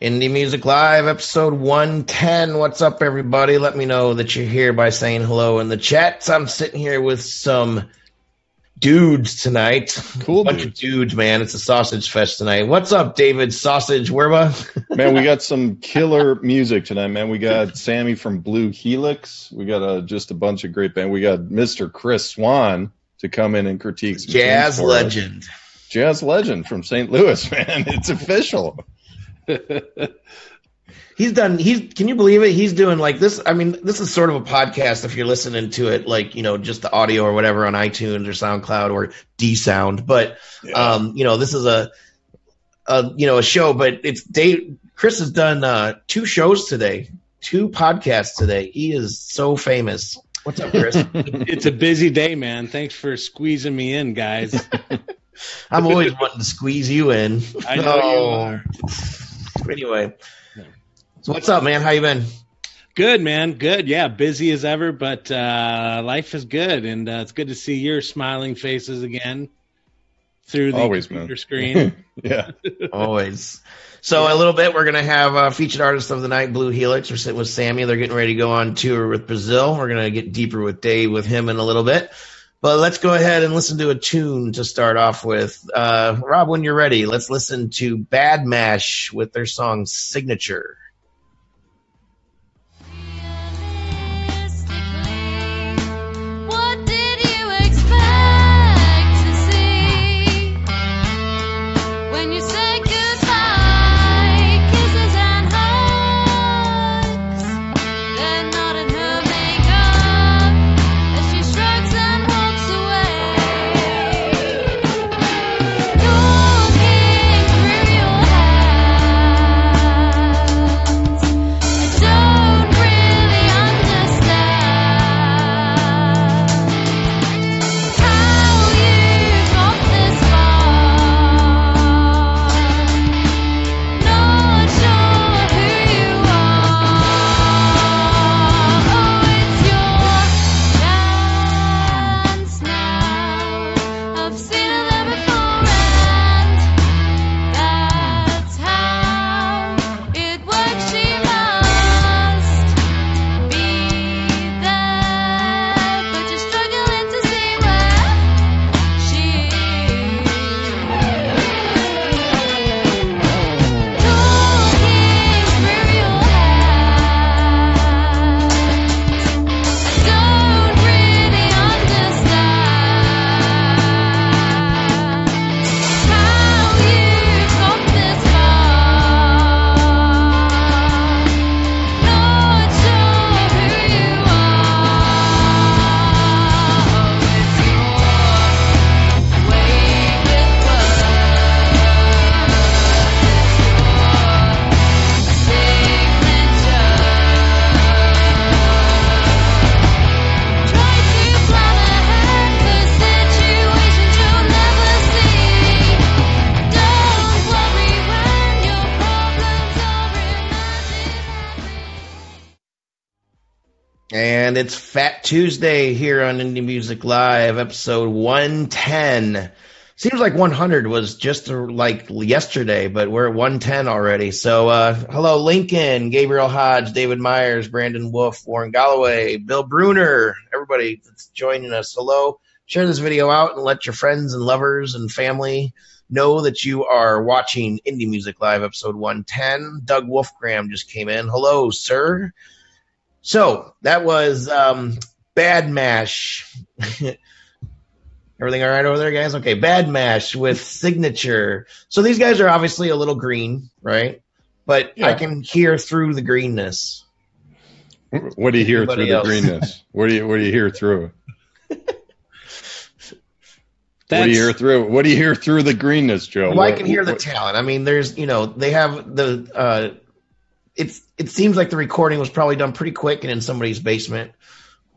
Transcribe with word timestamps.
Indie 0.00 0.30
Music 0.30 0.64
Live, 0.64 1.06
episode 1.06 1.52
110. 1.52 2.56
What's 2.56 2.80
up, 2.80 3.02
everybody? 3.02 3.58
Let 3.58 3.76
me 3.76 3.84
know 3.84 4.14
that 4.14 4.34
you're 4.34 4.46
here 4.46 4.72
by 4.72 4.88
saying 4.88 5.24
hello 5.24 5.58
in 5.58 5.68
the 5.68 5.76
chat. 5.76 6.30
I'm 6.30 6.48
sitting 6.48 6.80
here 6.80 7.02
with 7.02 7.20
some 7.20 7.90
dudes 8.78 9.42
tonight. 9.42 10.02
Cool 10.20 10.44
bunch 10.44 10.62
dudes. 10.62 10.82
of 10.82 10.90
dudes, 10.90 11.14
man. 11.14 11.42
It's 11.42 11.52
a 11.52 11.58
sausage 11.58 12.10
fest 12.10 12.38
tonight. 12.38 12.66
What's 12.66 12.92
up, 12.92 13.14
David 13.14 13.52
Sausage 13.52 14.10
Werba? 14.10 14.50
Man, 14.96 15.12
we 15.12 15.22
got 15.22 15.42
some 15.42 15.76
killer 15.82 16.36
music 16.36 16.86
tonight, 16.86 17.08
man. 17.08 17.28
We 17.28 17.36
got 17.36 17.76
Sammy 17.76 18.14
from 18.14 18.40
Blue 18.40 18.70
Helix. 18.70 19.52
We 19.52 19.66
got 19.66 19.82
uh, 19.82 20.00
just 20.00 20.30
a 20.30 20.34
bunch 20.34 20.64
of 20.64 20.72
great 20.72 20.94
band. 20.94 21.10
We 21.10 21.20
got 21.20 21.40
Mr. 21.40 21.92
Chris 21.92 22.24
Swan 22.30 22.90
to 23.18 23.28
come 23.28 23.54
in 23.54 23.66
and 23.66 23.78
critique 23.78 24.20
some 24.20 24.32
Jazz 24.32 24.78
for 24.78 24.84
us. 24.84 25.02
legend. 25.02 25.44
Jazz 25.90 26.22
legend 26.22 26.66
from 26.66 26.84
St. 26.84 27.10
Louis, 27.12 27.50
man. 27.52 27.84
It's 27.86 28.08
official. 28.08 28.82
He's 31.16 31.32
done. 31.32 31.58
He's. 31.58 31.92
Can 31.92 32.08
you 32.08 32.14
believe 32.14 32.42
it? 32.42 32.52
He's 32.52 32.72
doing 32.72 32.98
like 32.98 33.18
this. 33.18 33.42
I 33.44 33.52
mean, 33.52 33.76
this 33.82 34.00
is 34.00 34.10
sort 34.12 34.30
of 34.30 34.36
a 34.36 34.40
podcast 34.40 35.04
if 35.04 35.16
you're 35.16 35.26
listening 35.26 35.68
to 35.72 35.88
it, 35.88 36.06
like 36.06 36.34
you 36.34 36.42
know, 36.42 36.56
just 36.56 36.80
the 36.80 36.90
audio 36.90 37.24
or 37.24 37.34
whatever 37.34 37.66
on 37.66 37.74
iTunes 37.74 38.26
or 38.26 38.30
SoundCloud 38.30 38.90
or 38.90 39.12
D 39.36 39.54
Sound. 39.54 40.06
But 40.06 40.38
um, 40.74 41.12
you 41.16 41.24
know, 41.24 41.36
this 41.36 41.52
is 41.52 41.66
a, 41.66 41.90
a 42.86 43.12
you 43.16 43.26
know 43.26 43.36
a 43.36 43.42
show. 43.42 43.74
But 43.74 44.00
it's 44.04 44.24
Dave. 44.24 44.78
Chris 44.94 45.18
has 45.18 45.30
done 45.30 45.62
uh, 45.62 45.96
two 46.06 46.24
shows 46.24 46.68
today, 46.68 47.10
two 47.42 47.68
podcasts 47.68 48.36
today. 48.36 48.70
He 48.70 48.92
is 48.92 49.20
so 49.20 49.56
famous. 49.56 50.16
What's 50.44 50.60
up, 50.60 50.70
Chris? 50.70 50.96
it's 51.14 51.66
a 51.66 51.72
busy 51.72 52.08
day, 52.08 52.34
man. 52.34 52.66
Thanks 52.66 52.94
for 52.94 53.18
squeezing 53.18 53.76
me 53.76 53.92
in, 53.94 54.14
guys. 54.14 54.66
I'm 55.70 55.86
always 55.86 56.14
wanting 56.18 56.38
to 56.38 56.44
squeeze 56.44 56.90
you 56.90 57.10
in. 57.10 57.42
I 57.68 57.76
know 57.76 57.96
you 57.96 58.02
Oh. 58.02 58.40
are. 58.40 58.64
Anyway, 59.70 60.14
so 61.22 61.32
what's 61.32 61.48
up, 61.48 61.62
man? 61.62 61.82
How 61.82 61.90
you 61.90 62.00
been? 62.00 62.24
Good, 62.94 63.20
man. 63.20 63.54
Good. 63.54 63.88
Yeah, 63.88 64.08
busy 64.08 64.50
as 64.50 64.64
ever, 64.64 64.92
but 64.92 65.30
uh, 65.30 66.02
life 66.04 66.34
is 66.34 66.44
good, 66.44 66.84
and 66.84 67.08
uh, 67.08 67.20
it's 67.22 67.32
good 67.32 67.48
to 67.48 67.54
see 67.54 67.74
your 67.74 68.00
smiling 68.00 68.54
faces 68.54 69.02
again 69.02 69.48
through 70.46 70.72
the 70.72 70.78
Always, 70.78 71.06
computer 71.06 71.28
man. 71.28 71.36
screen. 71.36 72.04
yeah. 72.22 72.50
Always. 72.92 73.60
So 74.00 74.32
a 74.32 74.34
little 74.34 74.54
bit, 74.54 74.74
we're 74.74 74.84
gonna 74.84 75.02
have 75.02 75.36
uh, 75.36 75.50
featured 75.50 75.80
artist 75.82 76.10
of 76.10 76.22
the 76.22 76.28
night, 76.28 76.52
Blue 76.52 76.70
Helix. 76.70 77.10
We're 77.10 77.16
sitting 77.16 77.38
with 77.38 77.48
Sammy. 77.48 77.84
They're 77.84 77.96
getting 77.96 78.16
ready 78.16 78.34
to 78.34 78.38
go 78.38 78.52
on 78.52 78.74
tour 78.74 79.06
with 79.08 79.26
Brazil. 79.26 79.76
We're 79.76 79.88
gonna 79.88 80.10
get 80.10 80.32
deeper 80.32 80.60
with 80.60 80.80
Dave 80.80 81.10
with 81.12 81.26
him 81.26 81.48
in 81.48 81.56
a 81.56 81.64
little 81.64 81.84
bit. 81.84 82.10
But 82.62 82.78
let's 82.78 82.98
go 82.98 83.14
ahead 83.14 83.42
and 83.42 83.54
listen 83.54 83.78
to 83.78 83.88
a 83.88 83.94
tune 83.94 84.52
to 84.52 84.64
start 84.64 84.98
off 84.98 85.24
with. 85.24 85.64
Uh, 85.72 86.20
Rob, 86.22 86.48
when 86.48 86.62
you're 86.62 86.74
ready, 86.74 87.06
let's 87.06 87.30
listen 87.30 87.70
to 87.70 87.96
Bad 87.96 88.44
Mash 88.44 89.10
with 89.12 89.32
their 89.32 89.46
song 89.46 89.86
Signature. 89.86 90.76
Fat 215.00 215.24
Tuesday 215.24 215.94
here 215.94 216.22
on 216.22 216.40
Indie 216.40 216.62
Music 216.62 217.04
Live, 217.04 217.56
episode 217.56 218.10
110. 218.10 219.50
Seems 219.96 220.20
like 220.20 220.34
100 220.34 220.86
was 220.86 221.16
just 221.16 221.50
uh, 221.50 221.56
like 221.56 222.08
yesterday, 222.10 222.86
but 222.88 223.10
we're 223.10 223.28
at 223.28 223.34
110 223.34 223.88
already. 223.88 224.30
So, 224.30 224.68
uh, 224.68 224.92
hello, 224.92 225.42
Lincoln, 225.42 226.10
Gabriel 226.10 226.48
Hodge, 226.48 226.92
David 226.92 227.18
Myers, 227.18 227.66
Brandon 227.66 228.12
Wolf, 228.12 228.46
Warren 228.46 228.72
Galloway, 228.72 229.38
Bill 229.38 229.62
Bruner, 229.62 230.34
everybody 230.52 231.00
that's 231.02 231.28
joining 231.28 231.72
us. 231.72 231.94
Hello. 231.94 232.38
Share 232.66 232.86
this 232.86 232.98
video 232.98 233.30
out 233.30 233.54
and 233.54 233.62
let 233.62 233.86
your 233.86 233.94
friends 233.94 234.34
and 234.34 234.42
lovers 234.42 234.96
and 234.96 235.10
family 235.10 235.72
know 236.10 236.42
that 236.42 236.62
you 236.62 236.84
are 236.84 237.22
watching 237.22 237.80
Indie 237.86 238.06
Music 238.06 238.38
Live, 238.38 238.62
episode 238.62 238.96
110. 238.96 239.80
Doug 239.82 240.08
Wolfgram 240.08 240.68
just 240.68 240.90
came 240.90 241.08
in. 241.08 241.26
Hello, 241.26 241.70
sir. 241.70 242.34
So 243.22 243.74
that 243.82 244.04
was 244.04 244.48
um, 244.48 244.98
Bad 245.34 245.68
Mash. 245.70 246.54
Everything 248.40 248.62
all 248.62 248.70
right 248.70 248.86
over 248.86 248.98
there, 248.98 249.10
guys? 249.10 249.34
Okay, 249.34 249.54
Bad 249.54 249.88
Mash 249.88 250.34
with 250.34 250.60
Signature. 250.60 251.66
So 251.88 252.00
these 252.00 252.18
guys 252.18 252.40
are 252.40 252.48
obviously 252.48 252.88
a 252.88 252.96
little 252.96 253.14
green, 253.14 253.70
right? 253.82 254.22
But 254.64 254.92
I 255.02 255.14
can 255.14 255.42
hear 255.42 255.76
through 255.76 256.14
the 256.14 256.22
greenness. 256.22 257.04
What 258.10 258.52
do 258.52 258.58
you 258.58 258.64
hear 258.64 258.82
Everybody 258.82 259.06
through 259.06 259.14
else. 259.14 259.28
the 259.28 259.40
greenness? 259.40 259.84
What 259.92 260.08
do 260.08 260.14
you 260.14 260.26
What 260.26 260.36
do 260.38 260.42
you 260.44 260.52
hear 260.52 260.70
through? 260.70 261.12
That's, 264.08 264.20
what 264.20 264.24
do 264.24 264.30
you 264.30 264.42
hear 264.42 264.52
through? 264.52 264.90
What 264.90 265.04
do 265.04 265.10
you 265.10 265.16
hear 265.16 265.34
through 265.36 265.62
the 265.62 265.74
greenness, 265.74 266.26
Joe? 266.26 266.50
Well, 266.50 266.60
I 266.60 266.72
can 266.72 266.86
hear 266.86 267.04
the 267.04 267.14
talent. 267.14 267.56
I 267.56 267.62
mean, 267.62 267.84
there's, 267.84 268.18
you 268.18 268.26
know, 268.26 268.46
they 268.46 268.72
have 268.72 269.14
the. 269.14 269.48
Uh, 269.54 269.90
it's 270.74 271.00
it 271.20 271.28
seems 271.28 271.54
like 271.54 271.68
the 271.68 271.76
recording 271.76 272.18
was 272.18 272.30
probably 272.30 272.56
done 272.56 272.72
pretty 272.72 272.92
quick 272.92 273.24
and 273.24 273.30
in 273.30 273.42
somebody's 273.42 273.78
basement. 273.78 274.32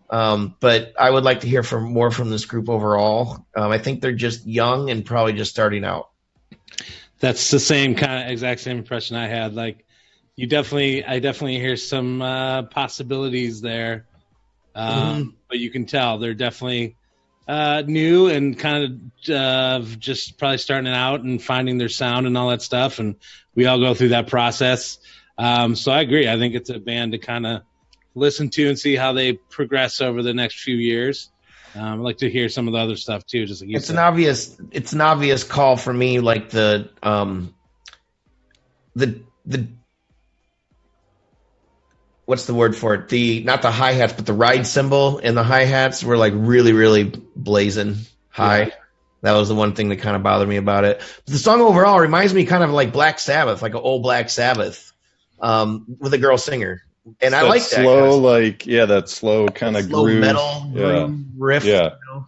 Um, 0.09 0.55
but 0.61 0.93
I 0.97 1.09
would 1.09 1.25
like 1.25 1.41
to 1.41 1.47
hear 1.47 1.63
from 1.63 1.91
more 1.91 2.11
from 2.11 2.29
this 2.29 2.45
group 2.45 2.69
overall. 2.69 3.45
Um, 3.53 3.71
I 3.71 3.77
think 3.77 3.99
they're 3.99 4.13
just 4.13 4.45
young 4.47 4.89
and 4.89 5.05
probably 5.05 5.33
just 5.33 5.51
starting 5.51 5.83
out. 5.83 6.09
That's 7.19 7.51
the 7.51 7.59
same 7.59 7.95
kind 7.95 8.23
of 8.23 8.31
exact 8.31 8.61
same 8.61 8.77
impression 8.77 9.17
I 9.17 9.27
had. 9.27 9.53
Like 9.53 9.85
you 10.37 10.47
definitely, 10.47 11.03
I 11.03 11.19
definitely 11.19 11.59
hear 11.59 11.75
some 11.75 12.21
uh, 12.21 12.63
possibilities 12.63 13.59
there, 13.59 14.07
um, 14.75 14.93
Mm-hmm. 14.93 15.29
but 15.49 15.59
you 15.59 15.71
can 15.71 15.85
tell 15.85 16.19
they're 16.19 16.33
definitely 16.33 16.95
uh, 17.49 17.83
new 17.85 18.27
and 18.27 18.57
kind 18.57 19.11
of 19.27 19.35
uh, 19.35 19.85
just 19.99 20.37
probably 20.37 20.57
starting 20.57 20.93
out 20.93 21.19
and 21.21 21.43
finding 21.43 21.77
their 21.77 21.89
sound 21.89 22.27
and 22.27 22.37
all 22.37 22.49
that 22.49 22.61
stuff. 22.61 22.99
And 22.99 23.15
we 23.55 23.65
all 23.65 23.79
go 23.79 23.93
through 23.93 24.09
that 24.09 24.27
process. 24.27 24.99
Um, 25.37 25.75
so 25.75 25.91
I 25.91 26.01
agree. 26.01 26.27
I 26.29 26.37
think 26.37 26.55
it's 26.55 26.69
a 26.69 26.79
band 26.79 27.13
to 27.13 27.17
kind 27.17 27.45
of 27.45 27.63
listen 28.15 28.49
to 28.51 28.69
and 28.69 28.77
see 28.79 28.95
how 28.95 29.13
they 29.13 29.33
progress 29.33 30.01
over 30.01 30.23
the 30.23 30.33
next 30.33 30.59
few 30.61 30.75
years. 30.75 31.31
Um, 31.75 31.83
I'd 31.99 31.99
like 31.99 32.17
to 32.19 32.29
hear 32.29 32.49
some 32.49 32.67
of 32.67 32.73
the 32.73 32.79
other 32.79 32.95
stuff 32.97 33.25
too. 33.25 33.45
Just 33.45 33.61
like 33.63 33.71
It's 33.73 33.87
said. 33.87 33.95
an 33.95 33.99
obvious 33.99 34.55
it's 34.71 34.93
an 34.93 35.01
obvious 35.01 35.43
call 35.43 35.77
for 35.77 35.93
me, 35.93 36.19
like 36.19 36.49
the 36.51 36.89
um 37.01 37.55
the 38.95 39.21
the 39.45 39.67
what's 42.25 42.45
the 42.45 42.53
word 42.53 42.75
for 42.75 42.95
it? 42.95 43.09
The 43.09 43.43
not 43.43 43.61
the 43.63 43.71
hi 43.71 43.93
hats, 43.93 44.13
but 44.13 44.25
the 44.25 44.33
ride 44.33 44.67
cymbal 44.67 45.19
and 45.19 45.35
the 45.37 45.43
hi 45.43 45.65
hats 45.65 46.03
were 46.03 46.17
like 46.17 46.33
really, 46.35 46.73
really 46.73 47.05
blazing 47.35 47.97
high. 48.29 48.71
That 49.23 49.33
was 49.33 49.49
the 49.49 49.55
one 49.55 49.73
thing 49.75 49.89
that 49.89 49.97
kind 49.97 50.15
of 50.15 50.23
bothered 50.23 50.49
me 50.49 50.57
about 50.57 50.85
it. 50.85 50.99
But 50.99 51.33
the 51.33 51.39
song 51.39 51.61
overall 51.61 51.99
reminds 51.99 52.33
me 52.33 52.45
kind 52.45 52.63
of 52.63 52.71
like 52.71 52.93
Black 52.93 53.19
Sabbath, 53.19 53.61
like 53.63 53.73
an 53.73 53.81
old 53.81 54.03
Black 54.03 54.29
Sabbath, 54.29 54.92
um, 55.43 55.85
with 55.99 56.13
a 56.13 56.17
girl 56.17 56.37
singer. 56.37 56.81
And 57.21 57.35
I 57.35 57.41
like 57.41 57.61
that 57.61 57.81
slow, 57.81 58.11
kind 58.11 58.23
like 58.23 58.65
yeah, 58.65 58.85
that 58.85 59.09
slow 59.09 59.47
kind 59.49 59.75
of 59.75 59.83
slow 59.85 60.05
groove. 60.05 60.21
metal 60.21 60.71
yeah. 60.73 61.09
riff. 61.37 61.65
Yeah. 61.65 61.83
you 61.83 61.89
know? 62.13 62.27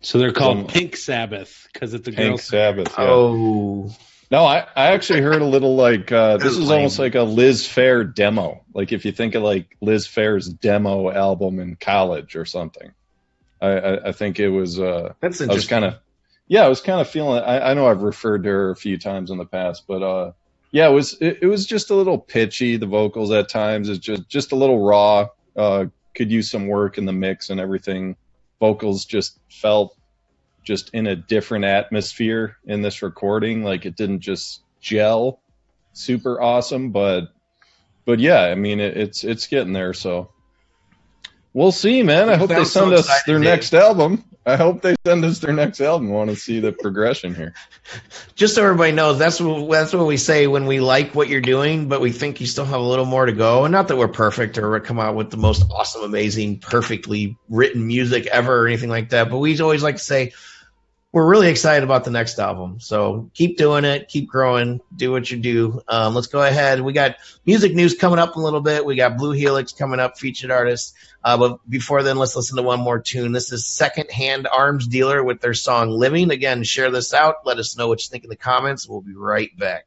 so 0.00 0.18
they're 0.18 0.32
called 0.32 0.58
Um, 0.58 0.66
Pink 0.68 0.96
Sabbath 0.96 1.68
because 1.72 1.92
it's 1.92 2.06
a 2.06 2.12
girl. 2.12 2.28
Pink 2.28 2.40
Sabbath. 2.40 2.94
Yeah. 2.96 3.04
Oh, 3.04 3.90
No, 4.30 4.44
I, 4.44 4.60
I 4.76 4.92
actually 4.92 5.22
heard 5.22 5.42
a 5.42 5.46
little 5.46 5.74
like 5.74 6.12
uh, 6.12 6.36
this 6.36 6.56
is 6.56 6.70
almost 6.70 7.00
like 7.00 7.16
a 7.16 7.22
Liz 7.22 7.66
Phair 7.66 8.14
demo. 8.14 8.64
Like 8.72 8.92
if 8.92 9.04
you 9.04 9.10
think 9.12 9.34
of 9.34 9.42
like 9.42 9.76
Liz 9.80 10.06
Phair's 10.06 10.48
demo 10.48 11.10
album 11.10 11.58
in 11.58 11.74
college 11.76 12.36
or 12.36 12.44
something. 12.44 12.92
I, 13.60 13.68
I, 13.68 14.08
I 14.08 14.12
think 14.12 14.38
it 14.40 14.48
was 14.48 14.78
uh, 14.80 15.14
that's 15.20 15.40
interesting. 15.40 15.50
I 15.50 15.54
was 15.54 15.66
kind 15.66 15.84
of 15.84 15.94
yeah, 16.46 16.64
I 16.64 16.68
was 16.68 16.80
kind 16.80 17.00
of 17.00 17.08
feeling 17.08 17.42
I, 17.42 17.70
I 17.70 17.74
know 17.74 17.86
I've 17.88 18.02
referred 18.02 18.44
to 18.44 18.48
her 18.48 18.70
a 18.70 18.76
few 18.76 18.98
times 18.98 19.30
in 19.30 19.38
the 19.38 19.46
past, 19.46 19.84
but 19.88 20.02
uh 20.02 20.32
yeah, 20.72 20.88
it 20.88 20.92
was 20.92 21.14
it, 21.20 21.38
it 21.42 21.46
was 21.46 21.66
just 21.66 21.90
a 21.90 21.94
little 21.94 22.18
pitchy, 22.18 22.76
the 22.76 22.86
vocals 22.86 23.30
at 23.30 23.48
times. 23.48 23.88
It's 23.88 24.00
just 24.00 24.28
just 24.28 24.52
a 24.52 24.56
little 24.56 24.84
raw. 24.84 25.28
Uh 25.54 25.86
could 26.14 26.30
use 26.30 26.50
some 26.50 26.66
work 26.66 26.98
in 26.98 27.04
the 27.04 27.12
mix 27.12 27.50
and 27.50 27.60
everything. 27.60 28.16
Vocals 28.58 29.04
just 29.04 29.38
felt 29.50 29.96
just 30.64 30.90
in 30.94 31.06
a 31.06 31.16
different 31.16 31.64
atmosphere 31.64 32.56
in 32.66 32.82
this 32.82 33.02
recording. 33.02 33.62
Like 33.64 33.86
it 33.86 33.96
didn't 33.96 34.20
just 34.20 34.62
gel 34.80 35.40
super 35.92 36.40
awesome, 36.40 36.90
but 36.90 37.32
but 38.04 38.18
yeah, 38.18 38.40
I 38.40 38.54
mean 38.54 38.80
it, 38.80 38.96
it's 38.96 39.24
it's 39.24 39.46
getting 39.46 39.72
there. 39.72 39.92
So 39.92 40.30
we'll 41.52 41.72
see, 41.72 42.02
man. 42.02 42.28
I 42.28 42.36
hope 42.36 42.48
they 42.48 42.64
sound 42.64 42.66
so 42.66 42.80
send 42.80 42.94
us 42.94 43.22
their 43.24 43.38
next 43.38 43.74
album. 43.74 44.24
I 44.44 44.56
hope 44.56 44.82
they 44.82 44.96
send 45.06 45.24
us 45.24 45.38
their 45.38 45.52
next 45.52 45.80
album. 45.80 46.08
I 46.08 46.14
want 46.14 46.30
to 46.30 46.36
see 46.36 46.58
the 46.58 46.72
progression 46.72 47.34
here. 47.34 47.54
just 48.34 48.56
so 48.56 48.64
everybody 48.64 48.90
knows, 48.90 49.18
that's 49.18 49.40
what 49.40 49.70
that's 49.70 49.92
what 49.92 50.06
we 50.06 50.16
say 50.16 50.48
when 50.48 50.66
we 50.66 50.80
like 50.80 51.14
what 51.14 51.28
you're 51.28 51.40
doing, 51.40 51.88
but 51.88 52.00
we 52.00 52.10
think 52.10 52.40
you 52.40 52.46
still 52.46 52.64
have 52.64 52.80
a 52.80 52.84
little 52.84 53.04
more 53.04 53.26
to 53.26 53.32
go. 53.32 53.64
And 53.64 53.72
not 53.72 53.88
that 53.88 53.96
we're 53.96 54.08
perfect 54.08 54.58
or 54.58 54.80
come 54.80 54.98
out 54.98 55.14
with 55.14 55.30
the 55.30 55.36
most 55.36 55.64
awesome, 55.70 56.02
amazing, 56.02 56.58
perfectly 56.58 57.36
written 57.48 57.86
music 57.86 58.26
ever 58.26 58.64
or 58.64 58.66
anything 58.66 58.90
like 58.90 59.10
that. 59.10 59.30
But 59.30 59.38
we 59.38 59.60
always 59.60 59.82
like 59.82 59.96
to 59.96 60.04
say 60.04 60.32
we're 61.12 61.28
really 61.28 61.48
excited 61.48 61.84
about 61.84 62.04
the 62.04 62.10
next 62.10 62.38
album. 62.38 62.80
So 62.80 63.30
keep 63.34 63.58
doing 63.58 63.84
it, 63.84 64.08
keep 64.08 64.28
growing, 64.28 64.80
do 64.96 65.12
what 65.12 65.30
you 65.30 65.36
do. 65.36 65.82
Um, 65.86 66.14
let's 66.14 66.28
go 66.28 66.42
ahead. 66.42 66.80
We 66.80 66.94
got 66.94 67.16
music 67.44 67.74
news 67.74 67.94
coming 67.94 68.18
up 68.18 68.36
a 68.36 68.40
little 68.40 68.62
bit. 68.62 68.86
We 68.86 68.96
got 68.96 69.18
Blue 69.18 69.32
Helix 69.32 69.72
coming 69.72 70.00
up, 70.00 70.18
featured 70.18 70.50
artist. 70.50 70.94
Uh, 71.22 71.36
but 71.36 71.58
before 71.68 72.02
then, 72.02 72.16
let's 72.16 72.34
listen 72.34 72.56
to 72.56 72.62
one 72.62 72.80
more 72.80 72.98
tune. 72.98 73.32
This 73.32 73.52
is 73.52 73.66
Secondhand 73.66 74.48
Arms 74.48 74.86
Dealer 74.86 75.22
with 75.22 75.42
their 75.42 75.52
song 75.52 75.90
Living. 75.90 76.30
Again, 76.30 76.64
share 76.64 76.90
this 76.90 77.12
out. 77.12 77.44
Let 77.44 77.58
us 77.58 77.76
know 77.76 77.88
what 77.88 78.02
you 78.02 78.08
think 78.08 78.24
in 78.24 78.30
the 78.30 78.36
comments. 78.36 78.88
We'll 78.88 79.02
be 79.02 79.14
right 79.14 79.56
back. 79.58 79.86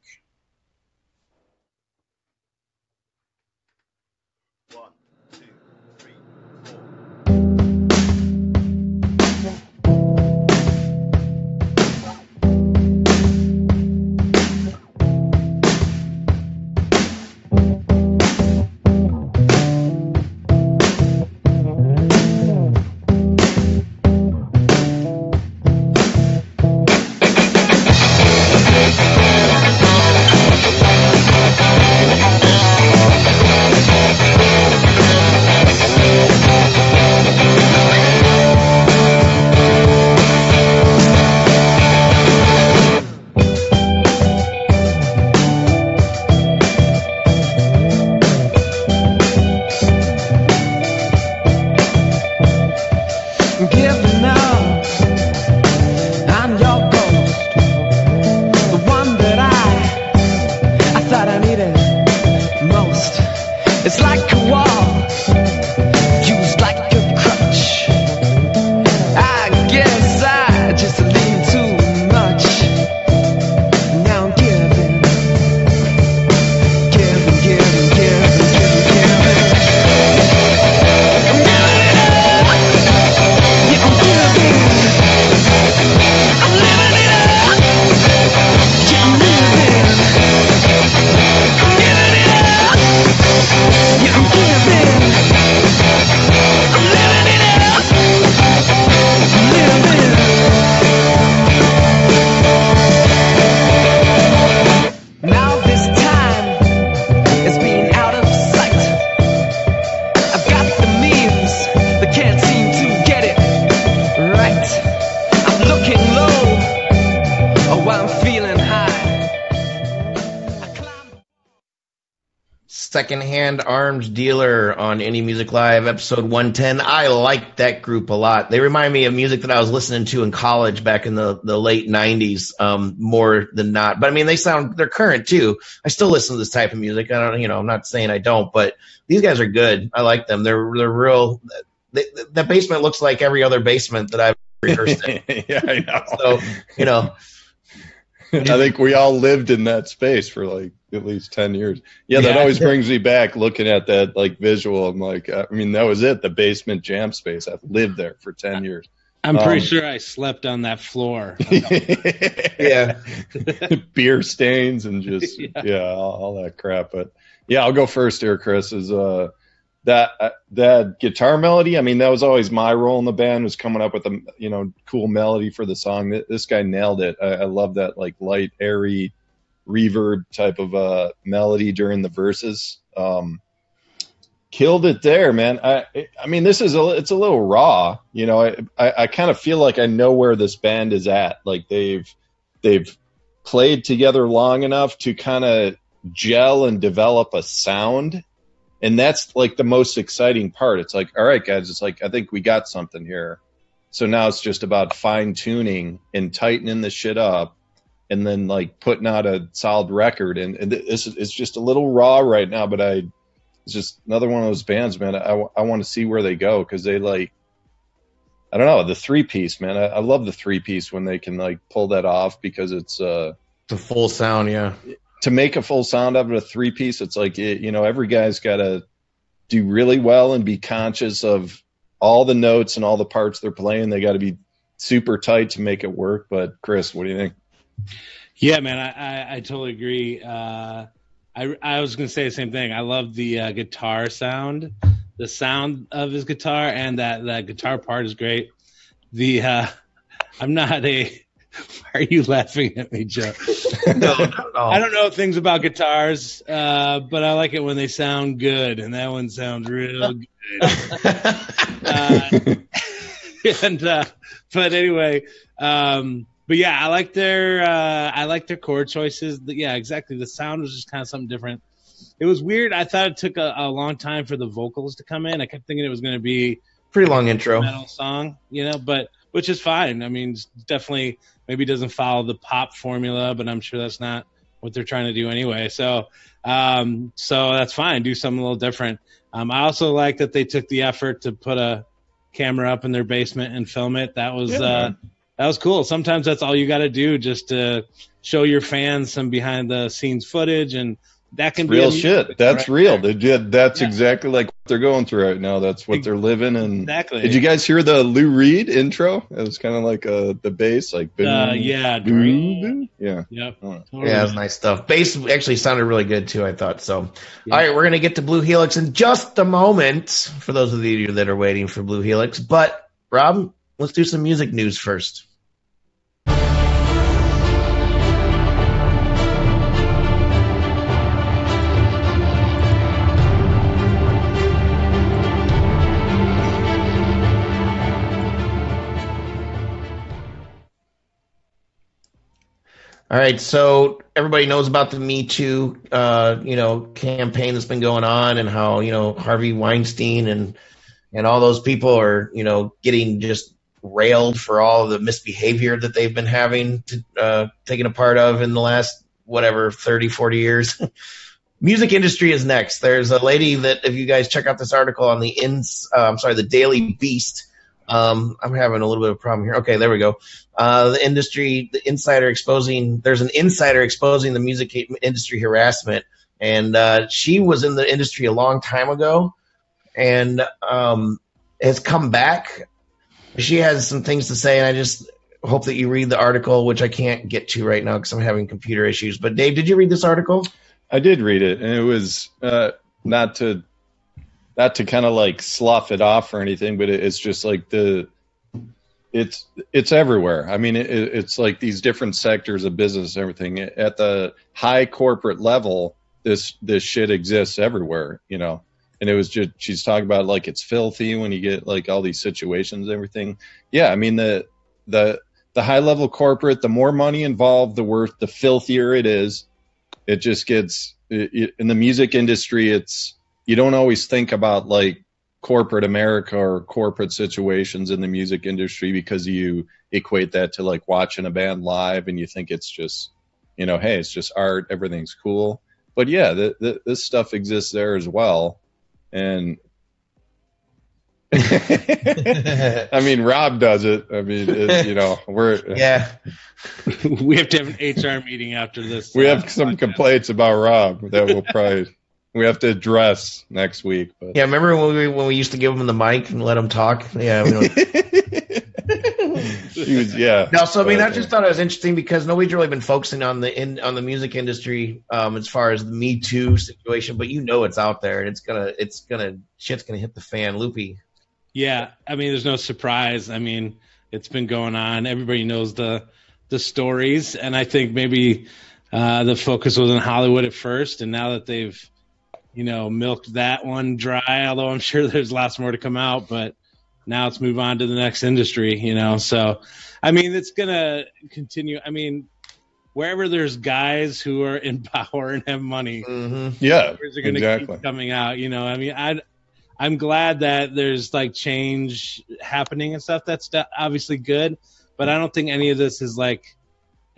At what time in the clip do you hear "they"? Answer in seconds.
128.50-128.58, 134.26-134.34, 141.92-142.06, 216.22-216.36, 216.84-217.00, 221.04-221.18, 233.90-234.00, 257.76-257.86, 290.32-290.44, 303.12-303.18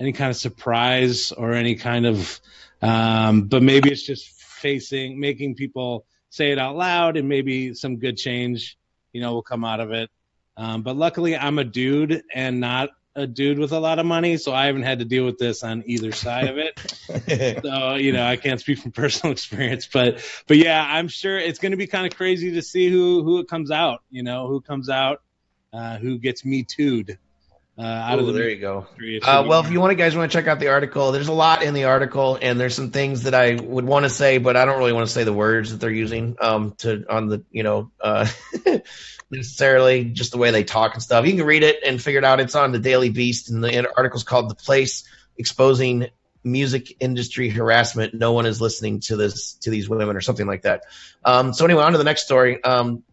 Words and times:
any 0.00 0.12
kind 0.12 0.30
of 0.30 0.36
surprise 0.36 1.30
or 1.30 1.52
any 1.52 1.76
kind 1.76 2.06
of. 2.06 2.40
Um, 2.80 3.42
but 3.42 3.62
maybe 3.62 3.90
it's 3.90 4.04
just 4.04 4.37
facing, 4.58 5.18
making 5.18 5.54
people 5.54 6.04
say 6.30 6.50
it 6.50 6.58
out 6.58 6.76
loud, 6.76 7.16
and 7.16 7.28
maybe 7.28 7.74
some 7.74 7.96
good 7.98 8.16
change, 8.16 8.76
you 9.12 9.20
know, 9.20 9.34
will 9.34 9.42
come 9.42 9.64
out 9.64 9.80
of 9.80 9.92
it. 9.92 10.10
Um, 10.56 10.82
but 10.82 10.96
luckily, 10.96 11.36
I'm 11.36 11.58
a 11.58 11.64
dude 11.64 12.22
and 12.34 12.60
not 12.60 12.90
a 13.14 13.26
dude 13.26 13.58
with 13.58 13.72
a 13.72 13.80
lot 13.80 13.98
of 13.98 14.06
money, 14.06 14.36
so 14.36 14.52
I 14.52 14.66
haven't 14.66 14.82
had 14.82 15.00
to 15.00 15.04
deal 15.04 15.24
with 15.24 15.38
this 15.38 15.64
on 15.64 15.82
either 15.86 16.12
side 16.12 16.48
of 16.48 16.58
it 16.58 16.78
so 17.62 17.94
you 17.94 18.12
know 18.12 18.24
I 18.24 18.36
can't 18.36 18.60
speak 18.60 18.78
from 18.78 18.92
personal 19.04 19.32
experience, 19.32 19.88
but 19.92 20.24
but 20.46 20.56
yeah, 20.56 20.84
I'm 20.88 21.08
sure 21.08 21.38
it's 21.38 21.58
going 21.58 21.72
to 21.72 21.76
be 21.76 21.86
kind 21.86 22.06
of 22.06 22.16
crazy 22.16 22.52
to 22.52 22.62
see 22.62 22.88
who 22.88 23.24
who 23.24 23.38
it 23.40 23.48
comes 23.48 23.70
out. 23.70 24.02
You 24.10 24.22
know, 24.22 24.46
who 24.46 24.60
comes 24.60 24.88
out, 24.88 25.22
uh, 25.72 25.98
who 25.98 26.18
gets 26.18 26.44
me 26.44 26.64
tooed 26.64 27.18
uh, 27.78 27.82
out 27.82 28.18
of 28.18 28.26
the 28.26 28.32
there 28.32 28.48
you 28.48 28.56
go. 28.56 28.78
industry. 28.78 29.16
It 29.16 29.24
should 29.24 29.30
Uh, 29.30 29.44
well, 29.46 29.64
if 29.64 29.70
you 29.70 29.78
want 29.80 29.92
to, 29.92 29.94
guys 29.94 30.16
want 30.16 30.30
to 30.30 30.36
check 30.36 30.48
out 30.48 30.58
the 30.58 30.68
article, 30.68 31.12
there's 31.12 31.28
a 31.28 31.32
lot 31.32 31.62
in 31.62 31.74
the 31.74 31.84
article, 31.84 32.36
and 32.40 32.58
there's 32.58 32.74
some 32.74 32.90
things 32.90 33.22
that 33.22 33.34
I 33.34 33.54
would 33.54 33.84
want 33.84 34.04
to 34.04 34.10
say, 34.10 34.38
but 34.38 34.56
I 34.56 34.64
don't 34.64 34.78
really 34.78 34.92
want 34.92 35.06
to 35.06 35.12
say 35.12 35.22
the 35.22 35.32
words 35.32 35.70
that 35.70 35.78
they're 35.78 35.90
using 35.90 36.36
um, 36.40 36.72
to 36.78 37.04
on 37.08 37.28
the 37.28 37.44
you 37.52 37.62
know 37.62 37.92
uh, 38.00 38.26
necessarily 39.30 40.06
just 40.06 40.32
the 40.32 40.38
way 40.38 40.50
they 40.50 40.64
talk 40.64 40.94
and 40.94 41.02
stuff. 41.02 41.24
You 41.24 41.34
can 41.36 41.46
read 41.46 41.62
it 41.62 41.84
and 41.86 42.02
figure 42.02 42.18
it 42.18 42.24
out. 42.24 42.40
It's 42.40 42.56
on 42.56 42.72
the 42.72 42.80
Daily 42.80 43.10
Beast, 43.10 43.48
and 43.50 43.62
the 43.62 43.88
article's 43.96 44.24
called 44.24 44.50
"The 44.50 44.56
Place: 44.56 45.04
Exposing 45.36 46.08
Music 46.42 46.96
Industry 46.98 47.48
Harassment." 47.48 48.12
No 48.12 48.32
one 48.32 48.46
is 48.46 48.60
listening 48.60 49.00
to 49.02 49.16
this 49.16 49.54
to 49.60 49.70
these 49.70 49.88
women, 49.88 50.16
or 50.16 50.20
something 50.20 50.48
like 50.48 50.62
that. 50.62 50.82
Um, 51.24 51.54
so 51.54 51.64
anyway, 51.64 51.84
on 51.84 51.92
to 51.92 51.98
the 51.98 52.04
next 52.04 52.24
story. 52.24 52.60
Um, 52.64 53.04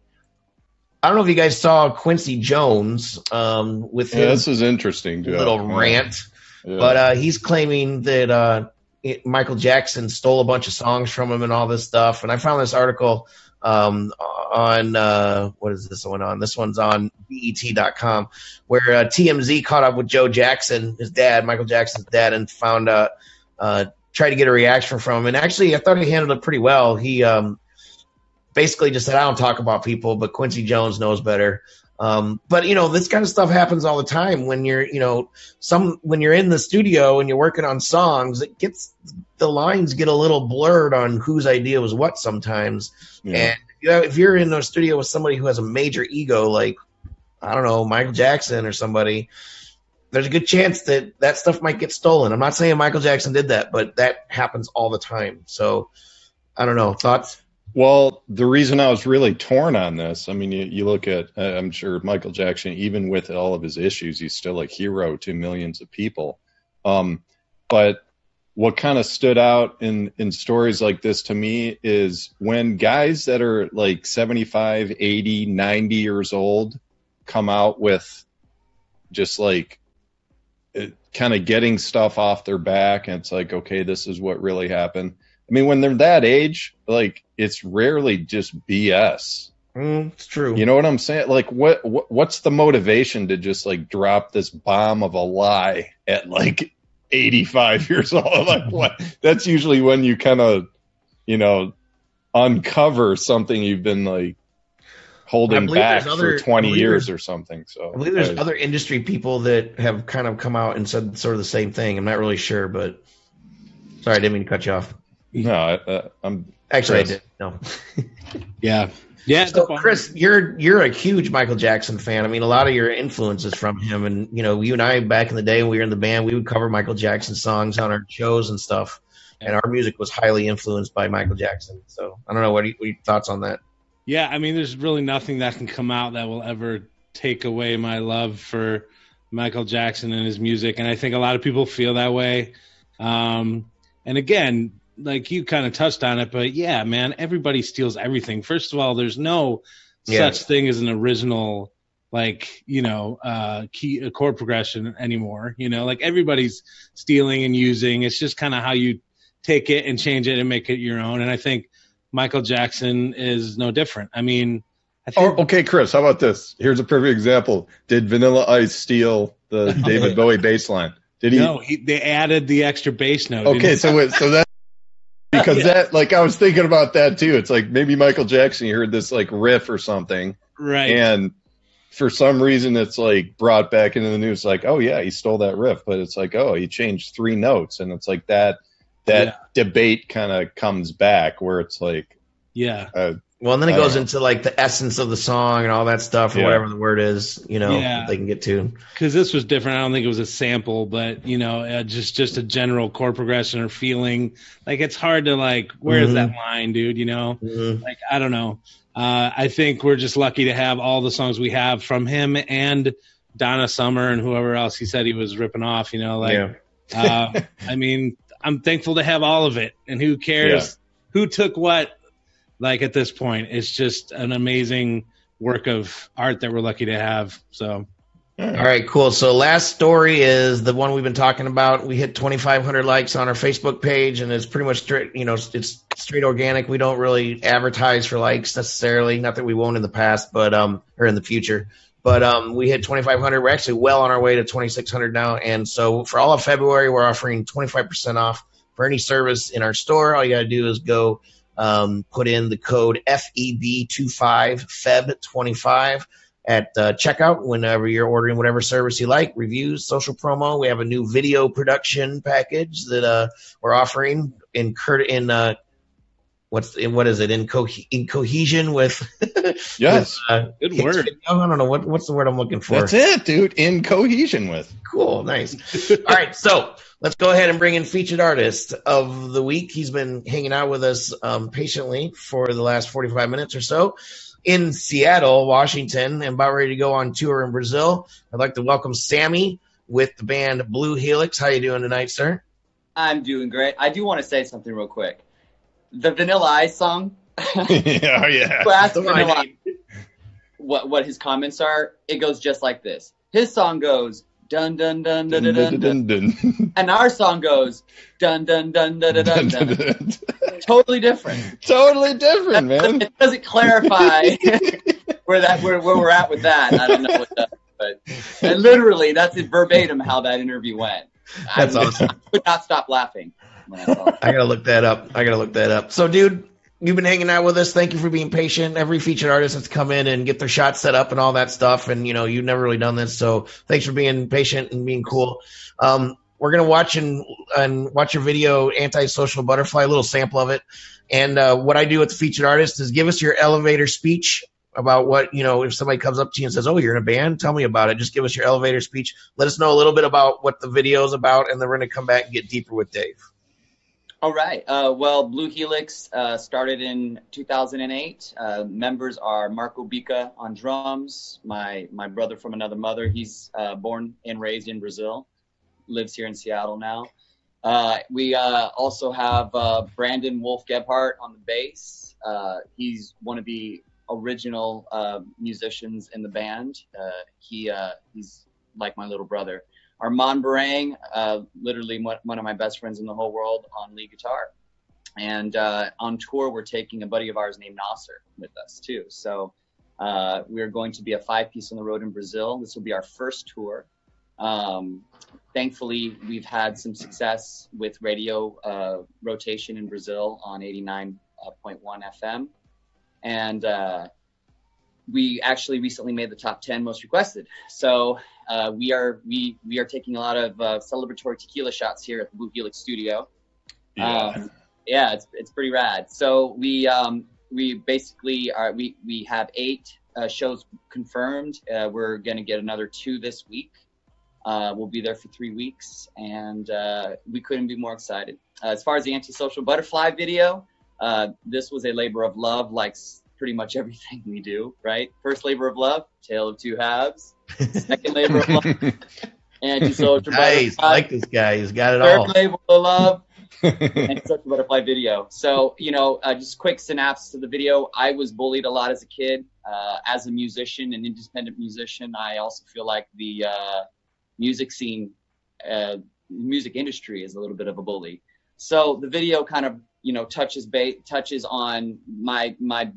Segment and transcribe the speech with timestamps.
[1.06, 4.62] I don't know if you guys saw Quincy Jones um, with Yeah, his this is
[4.62, 5.22] interesting.
[5.22, 5.38] Joe.
[5.38, 6.20] little rant.
[6.64, 6.78] Yeah.
[6.78, 8.70] But uh, he's claiming that uh,
[9.04, 12.24] it, Michael Jackson stole a bunch of songs from him and all this stuff.
[12.24, 13.28] And I found this article
[13.62, 16.40] um, on uh, what is this one on?
[16.40, 18.26] This one's on BET.com,
[18.66, 22.88] where uh, TMZ caught up with Joe Jackson, his dad, Michael Jackson's dad, and found
[22.88, 23.12] out,
[23.60, 25.26] uh, tried to get a reaction from him.
[25.26, 26.96] And actually, I thought he handled it pretty well.
[26.96, 27.60] He um,
[28.56, 31.62] basically just said, "I don't talk about people, but Quincy Jones knows better."
[31.98, 35.00] Um, but you know, this kind of stuff happens all the time when you're, you
[35.00, 38.92] know, some when you're in the studio and you're working on songs, it gets
[39.38, 42.90] the lines get a little blurred on whose idea was what sometimes.
[43.22, 43.36] Yeah.
[43.36, 46.04] And if, you have, if you're in a studio with somebody who has a major
[46.04, 46.76] ego, like
[47.40, 49.30] I don't know Michael Jackson or somebody,
[50.10, 52.32] there's a good chance that that stuff might get stolen.
[52.32, 55.42] I'm not saying Michael Jackson did that, but that happens all the time.
[55.46, 55.88] So
[56.56, 57.40] I don't know thoughts.
[57.76, 61.28] Well, the reason I was really torn on this, I mean, you, you look at,
[61.36, 65.18] uh, I'm sure Michael Jackson, even with all of his issues, he's still a hero
[65.18, 66.38] to millions of people.
[66.86, 67.22] Um,
[67.68, 68.02] but
[68.54, 73.26] what kind of stood out in, in stories like this to me is when guys
[73.26, 76.80] that are like 75, 80, 90 years old
[77.26, 78.24] come out with
[79.12, 79.78] just like
[81.12, 84.68] kind of getting stuff off their back, and it's like, okay, this is what really
[84.68, 85.16] happened.
[85.48, 89.50] I mean, when they're that age, like it's rarely just BS.
[89.76, 90.56] Mm, it's true.
[90.56, 91.28] You know what I'm saying?
[91.28, 95.92] Like, what, what what's the motivation to just like drop this bomb of a lie
[96.08, 96.72] at like
[97.12, 98.46] 85 years old?
[98.46, 99.00] Like, what?
[99.20, 100.68] That's usually when you kind of,
[101.26, 101.74] you know,
[102.34, 104.36] uncover something you've been like
[105.26, 107.64] holding back other- for 20 years or something.
[107.68, 110.88] So I believe there's I- other industry people that have kind of come out and
[110.88, 111.98] said sort of the same thing.
[111.98, 113.02] I'm not really sure, but
[114.02, 114.94] sorry, I didn't mean to cut you off.
[115.44, 117.10] No, I, uh, I'm Actually, Chris.
[117.10, 117.22] I did.
[117.38, 117.58] No.
[118.60, 118.90] yeah,
[119.24, 119.44] yeah.
[119.44, 119.66] So.
[119.76, 122.24] Chris, you're you're a huge Michael Jackson fan.
[122.24, 125.00] I mean, a lot of your influences from him, and you know, you and I
[125.00, 127.34] back in the day when we were in the band, we would cover Michael Jackson
[127.34, 129.00] songs on our shows and stuff,
[129.40, 131.82] and our music was highly influenced by Michael Jackson.
[131.86, 133.60] So I don't know what are, you, what are your thoughts on that?
[134.06, 137.76] Yeah, I mean, there's really nothing that can come out that will ever take away
[137.76, 138.86] my love for
[139.30, 142.54] Michael Jackson and his music, and I think a lot of people feel that way.
[142.98, 143.70] Um,
[144.04, 148.42] and again, like you kind of touched on it, but yeah, man, everybody steals everything.
[148.42, 149.62] First of all, there's no
[150.06, 150.18] Yeah.
[150.30, 151.72] such thing as an original,
[152.12, 155.54] like you know, uh, key a chord progression anymore.
[155.58, 156.62] You know, like everybody's
[156.94, 158.02] stealing and using.
[158.02, 159.00] It's just kind of how you
[159.42, 161.20] take it and change it and make it your own.
[161.20, 161.68] And I think
[162.12, 164.10] Michael Jackson is no different.
[164.14, 164.62] I mean,
[165.06, 165.92] I think Oh, okay, Chris.
[165.92, 166.56] How about this?
[166.58, 167.68] Here's a perfect example.
[167.86, 170.94] Did Vanilla Ice steal the David Bowie bass line?
[171.20, 171.38] Did he?
[171.38, 173.46] no, he, they added the extra bass note.
[173.46, 174.45] Okay, so it, so that
[175.46, 175.74] because Yeah.
[175.74, 177.36] that like I was thinking about that too.
[177.36, 180.90] It's like maybe Michael Jackson you heard this like riff or something, right?
[180.90, 181.32] and
[181.92, 185.38] for some reason it's like brought back into the news like oh yeah he stole
[185.38, 188.58] that riff, but it's like oh he changed three notes, and it's like that
[189.06, 189.64] that Yeah.
[189.64, 192.18] debate kind of comes back where it's like
[192.52, 195.70] yeah, uh, Well, and then it goes into like the essence of the song and
[195.70, 196.44] all that stuff, or Yeah.
[196.46, 198.06] whatever the word is, you know, Yeah.
[198.08, 198.72] they can get to.
[198.94, 199.76] because this was different.
[199.76, 202.88] I don't think it was a sample, but you know, uh, just just a general
[202.88, 204.32] chord progression or feeling.
[204.66, 206.14] Like it's hard to like, where's Mhm.
[206.14, 206.96] that line, dude?
[206.96, 207.82] You know, Mhm.
[207.82, 208.60] like I don't know.
[208.94, 212.38] Uh, I think we're just lucky to have all the songs we have from him
[212.48, 212.94] and
[213.36, 215.92] Donna Summer and whoever else he said he was ripping off.
[215.92, 216.52] You know, like yeah.
[217.34, 219.74] uh, I mean, I'm thankful to have all of it.
[219.86, 220.78] And who cares
[221.10, 221.95] who took what?
[222.58, 225.04] Like at this point, it's just an amazing
[225.38, 227.38] work of art that we're lucky to have.
[227.50, 227.86] So
[228.38, 229.12] All right, cool.
[229.12, 231.86] So last story is the one we've been talking about.
[231.86, 235.12] We hit 2,500 likes on our Facebook page, and it's pretty much straight.
[235.14, 236.68] You know, it's straight organic.
[236.68, 239.18] We don't really advertise for likes necessarily.
[239.20, 241.68] Not that we won't in the past, but um, or in the future.
[242.02, 243.40] But um, we hit 2,500.
[243.40, 245.36] We're actually well on our way to 2,600 now.
[245.36, 249.74] And so for all of February, we're offering 25% off for any service in our
[249.74, 250.14] store.
[250.14, 251.22] All you got to do is go
[251.56, 256.06] um, put in the code FEB25 FEB25
[256.48, 260.60] at uh, checkout whenever you're ordering whatever service you like, reviews, social promo.
[260.60, 263.28] We have a new video production package that uh,
[263.60, 265.54] we're offering in cur- in uh,
[266.48, 269.02] what's in what is it in co- in cohesion with
[269.78, 269.80] Yes.
[269.80, 270.94] with, uh, good word.
[271.04, 271.18] Video.
[271.28, 272.80] I don't know what what's the word I'm looking for.
[272.80, 273.54] That's it, dude.
[273.54, 274.72] In cohesion with.
[274.88, 275.90] Cool, nice.
[275.90, 279.72] All right, so let's go ahead and bring in featured artist of the week.
[279.72, 283.96] He's been hanging out with us um, patiently for the last 45 minutes or so
[284.44, 288.08] in Seattle, Washington, and about ready to go on tour in Brazil.
[288.32, 291.38] I'd like to welcome Sammy with the band Blue Helix.
[291.38, 292.42] How are you doing tonight, sir?
[292.94, 293.74] I'm doing great.
[293.78, 295.20] I do want to say something real quick.
[295.92, 297.16] The Vanilla Ice song.
[297.38, 298.62] oh yeah.
[298.62, 299.34] Who asked Come on, Vanilla.
[299.38, 299.74] Ice
[300.66, 301.92] what what his comments are?
[302.08, 303.12] It goes just like this.
[303.30, 306.06] His song goes dun dun dun dun dun dun, dun.
[306.06, 307.82] Dun, dun, and our song goes
[308.18, 309.48] dun dun dun dun dun dun.
[309.48, 309.76] dun, dun.
[309.76, 310.12] dun.
[310.66, 311.60] Totally different.
[311.62, 313.02] totally different, man.
[313.02, 314.36] It doesn't clarify
[315.24, 316.74] where that where, where we're at with that.
[316.74, 318.00] I don't know what that, but
[318.42, 321.06] and literally that's it verbatim how that interview went.
[321.56, 322.08] That's I, awesome.
[322.10, 323.32] I could not stop laughing.
[323.68, 324.18] when I saw it.
[324.22, 325.10] I gotta look that up.
[325.14, 325.92] I gotta look that up.
[325.92, 326.48] So, dude,
[326.80, 327.72] you've been hanging out with us.
[327.72, 328.76] Thank you for being patient.
[328.76, 331.50] Every featured artist that's come in and get their shot set up and all that
[331.50, 331.88] stuff.
[331.88, 335.02] And you know, you've never really done this, so thanks for being patient and being
[335.02, 335.40] cool.
[335.78, 337.24] Um, we're gonna watch and
[337.56, 340.62] and watch your video, "Antisocial Butterfly," a little sample of it.
[341.10, 344.44] And uh, what I do with the featured artist is give us your elevator speech
[344.74, 345.62] about what you know.
[345.62, 347.64] If somebody comes up to you and says, "Oh, you're in a band," tell me
[347.64, 347.96] about it.
[347.96, 349.14] Just give us your elevator speech.
[349.36, 351.78] Let us know a little bit about what the video is about, and then we're
[351.78, 353.16] gonna come back and get deeper with Dave.
[354.22, 354.64] All right.
[354.66, 358.32] Uh, well, Blue Helix uh, started in 2008.
[358.38, 361.38] Uh, members are Marco Bica on drums.
[361.44, 363.08] My my brother from another mother.
[363.08, 365.26] He's uh, born and raised in Brazil.
[365.86, 367.04] Lives here in Seattle now.
[367.62, 369.52] Uh, we uh, also have
[369.94, 372.14] Brandon Wolf Gebhart on the bass.
[372.74, 374.88] He's one of the original
[375.38, 376.84] musicians in the band.
[377.38, 377.70] He
[378.14, 378.46] he's
[378.78, 379.62] like my little brother.
[380.00, 384.10] Armand Barang, uh, literally one, of my best friends in the whole world on lead
[384.10, 384.50] guitar.
[385.18, 389.04] And uh, on tour, we're taking a buddy of ours named Nasser with us too.
[389.08, 389.54] So
[389.98, 392.58] uh, we're going to be a five piece on the road in Brazil.
[392.58, 393.86] This will be our first tour.
[394.38, 395.02] Um,
[395.54, 401.16] thankfully, we've had some success with radio uh, rotation in Brazil on 89.1
[402.22, 402.48] FM.
[403.22, 404.08] And uh,
[405.10, 407.46] we actually recently made the top 10 most requested.
[407.68, 412.04] So uh, we are we we are taking a lot of uh, celebratory tequila shots
[412.04, 413.28] here at the Blue Helix Studio.
[413.96, 414.18] Yeah.
[414.18, 414.50] Um,
[414.86, 416.10] yeah, it's it's pretty rad.
[416.10, 421.60] So we um, we basically are we we have eight uh, shows confirmed.
[421.74, 423.72] Uh, we're gonna get another two this week.
[424.44, 428.38] Uh, we'll be there for three weeks, and uh, we couldn't be more excited.
[428.62, 430.64] Uh, as far as the antisocial butterfly video,
[431.00, 432.94] uh, this was a labor of love, like
[433.38, 434.74] pretty much everything we do.
[434.84, 435.10] Right?
[435.22, 437.34] First labor of love, tale of two halves.
[437.72, 438.64] Second labor of love,
[439.62, 440.76] antisocial Nice.
[440.76, 440.84] butterfly.
[440.86, 441.58] I like this guy.
[441.58, 442.26] He's got it Third all.
[442.34, 443.22] labor of love,
[443.62, 445.26] and such a butterfly video.
[445.30, 447.88] So, you know, uh, just quick synapse to the video.
[447.94, 449.44] I was bullied a lot as a kid.
[449.64, 453.82] Uh, as a musician, an independent musician, I also feel like the uh,
[454.38, 455.10] music scene,
[455.68, 455.96] uh,
[456.30, 458.22] music industry is a little bit of a bully.
[458.56, 462.90] So the video kind of, you know, touches ba- touches on my my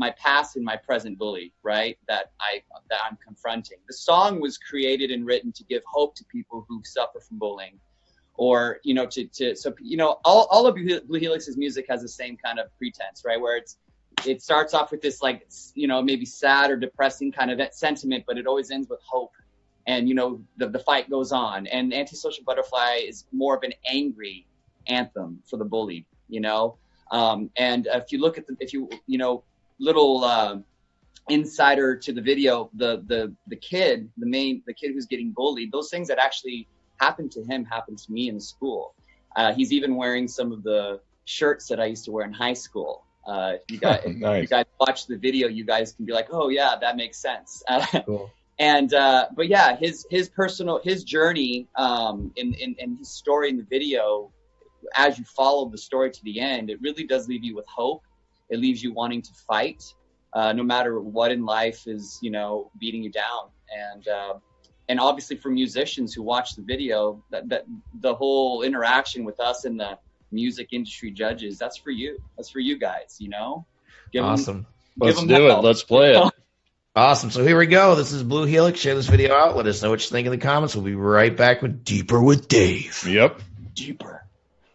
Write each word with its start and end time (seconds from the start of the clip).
my 0.00 0.10
past 0.12 0.56
and 0.56 0.64
my 0.64 0.76
present 0.76 1.18
bully, 1.18 1.52
right? 1.62 1.96
That 2.08 2.32
I 2.40 2.62
that 2.88 2.98
I'm 3.08 3.16
confronting. 3.24 3.78
The 3.86 3.94
song 3.94 4.40
was 4.40 4.58
created 4.58 5.10
and 5.10 5.24
written 5.24 5.52
to 5.52 5.64
give 5.64 5.82
hope 5.86 6.16
to 6.16 6.24
people 6.24 6.66
who 6.68 6.82
suffer 6.84 7.20
from 7.20 7.38
bullying 7.38 7.78
or 8.34 8.80
you 8.82 8.94
know 8.94 9.06
to, 9.06 9.26
to 9.26 9.54
so 9.54 9.74
you 9.80 9.98
know 9.98 10.18
all, 10.24 10.48
all 10.50 10.66
of 10.66 10.74
Blue 10.74 11.20
Helix's 11.20 11.56
music 11.56 11.84
has 11.88 12.00
the 12.00 12.08
same 12.08 12.36
kind 12.36 12.58
of 12.58 12.66
pretense 12.78 13.22
right 13.24 13.40
where 13.40 13.56
it's 13.58 13.76
it 14.26 14.42
starts 14.42 14.72
off 14.74 14.90
with 14.90 15.02
this 15.02 15.20
like 15.20 15.46
you 15.74 15.86
know 15.86 16.00
maybe 16.02 16.24
sad 16.24 16.70
or 16.70 16.76
depressing 16.76 17.30
kind 17.30 17.50
of 17.50 17.60
sentiment 17.72 18.24
but 18.26 18.38
it 18.38 18.46
always 18.46 18.70
ends 18.70 18.88
with 18.88 19.00
hope 19.06 19.32
and 19.86 20.08
you 20.08 20.14
know 20.14 20.40
the, 20.56 20.68
the 20.68 20.78
fight 20.78 21.10
goes 21.10 21.32
on 21.32 21.66
and 21.66 21.92
antisocial 21.92 22.42
butterfly 22.44 23.00
is 23.04 23.26
more 23.32 23.54
of 23.56 23.62
an 23.62 23.74
angry 23.86 24.46
anthem 24.86 25.38
for 25.48 25.58
the 25.58 25.64
bullied 25.64 26.06
you 26.28 26.40
know 26.40 26.78
um, 27.12 27.50
and 27.56 27.88
if 27.92 28.12
you 28.12 28.20
look 28.20 28.38
at 28.38 28.46
the 28.46 28.56
if 28.60 28.72
you 28.72 28.88
you 29.06 29.18
know 29.18 29.44
little 29.80 30.22
uh, 30.22 30.58
insider 31.28 31.96
to 31.96 32.12
the 32.12 32.20
video, 32.20 32.70
the 32.74 33.02
the 33.06 33.34
the 33.48 33.56
kid, 33.56 34.08
the 34.18 34.26
main 34.26 34.62
the 34.66 34.74
kid 34.74 34.92
who's 34.92 35.06
getting 35.06 35.32
bullied, 35.32 35.72
those 35.72 35.90
things 35.90 36.08
that 36.08 36.18
actually 36.18 36.68
happened 37.00 37.32
to 37.32 37.42
him 37.44 37.64
happened 37.64 37.98
to 37.98 38.12
me 38.12 38.28
in 38.28 38.38
school. 38.38 38.94
Uh, 39.36 39.52
he's 39.52 39.72
even 39.72 39.96
wearing 39.96 40.28
some 40.28 40.52
of 40.52 40.62
the 40.62 41.00
shirts 41.24 41.68
that 41.68 41.80
I 41.80 41.86
used 41.86 42.04
to 42.04 42.12
wear 42.12 42.24
in 42.24 42.32
high 42.32 42.52
school. 42.52 43.04
Uh, 43.26 43.54
you 43.68 43.78
guys, 43.78 44.02
if 44.04 44.16
you 44.16 44.46
guys 44.46 44.64
watch 44.78 45.06
the 45.06 45.16
video, 45.16 45.48
you 45.48 45.64
guys 45.64 45.92
can 45.92 46.04
be 46.04 46.12
like, 46.12 46.28
oh 46.30 46.48
yeah, 46.48 46.76
that 46.80 46.96
makes 46.96 47.18
sense. 47.18 47.62
Cool. 48.06 48.30
and 48.58 48.92
uh, 48.92 49.26
but 49.34 49.48
yeah, 49.48 49.76
his 49.76 50.06
his 50.10 50.28
personal 50.28 50.80
his 50.82 51.04
journey 51.04 51.68
um, 51.76 52.32
in, 52.36 52.54
in 52.54 52.74
in 52.78 52.96
his 52.96 53.08
story 53.08 53.48
in 53.50 53.56
the 53.56 53.66
video, 53.70 54.30
as 54.96 55.18
you 55.18 55.24
follow 55.24 55.68
the 55.68 55.78
story 55.78 56.10
to 56.10 56.24
the 56.24 56.40
end, 56.40 56.70
it 56.70 56.80
really 56.80 57.04
does 57.04 57.28
leave 57.28 57.44
you 57.44 57.54
with 57.54 57.66
hope. 57.66 58.02
It 58.50 58.58
leaves 58.58 58.82
you 58.82 58.92
wanting 58.92 59.22
to 59.22 59.30
fight, 59.46 59.82
uh, 60.32 60.52
no 60.52 60.62
matter 60.62 61.00
what 61.00 61.30
in 61.32 61.44
life 61.44 61.86
is 61.86 62.18
you 62.22 62.30
know 62.30 62.70
beating 62.78 63.02
you 63.02 63.10
down. 63.10 63.48
And 63.74 64.06
uh, 64.08 64.34
and 64.88 64.98
obviously 65.00 65.36
for 65.36 65.50
musicians 65.50 66.12
who 66.12 66.22
watch 66.22 66.56
the 66.56 66.62
video, 66.62 67.22
that, 67.30 67.48
that 67.48 67.64
the 68.00 68.14
whole 68.14 68.62
interaction 68.62 69.24
with 69.24 69.38
us 69.40 69.64
and 69.64 69.78
the 69.78 69.98
music 70.32 70.68
industry 70.72 71.10
judges, 71.12 71.58
that's 71.58 71.76
for 71.76 71.90
you. 71.90 72.18
That's 72.36 72.50
for 72.50 72.58
you 72.60 72.78
guys. 72.78 73.16
You 73.20 73.28
know, 73.30 73.66
Give 74.12 74.24
'em- 74.24 74.30
Awesome. 74.30 74.66
give 75.00 75.06
Let's 75.08 75.20
'em 75.22 75.28
do 75.28 75.46
it. 75.46 75.50
hell. 75.50 75.62
Let's 75.62 75.82
play 75.84 76.14
it. 76.16 76.32
Awesome. 76.96 77.30
So 77.30 77.44
here 77.44 77.56
we 77.56 77.66
go. 77.66 77.94
This 77.94 78.10
is 78.10 78.24
Blue 78.24 78.46
Helix. 78.46 78.80
Share 78.80 78.96
this 78.96 79.06
video 79.06 79.32
out. 79.32 79.56
Let 79.56 79.64
us 79.68 79.80
know 79.80 79.90
what 79.90 80.02
you 80.02 80.10
think 80.10 80.26
in 80.26 80.32
the 80.32 80.38
comments. 80.38 80.74
We'll 80.74 80.84
be 80.84 80.96
right 80.96 81.34
back 81.34 81.62
with 81.62 81.84
Deeper 81.84 82.20
with 82.20 82.48
Dave. 82.48 83.06
Yep. 83.08 83.40
deeper. 83.76 84.26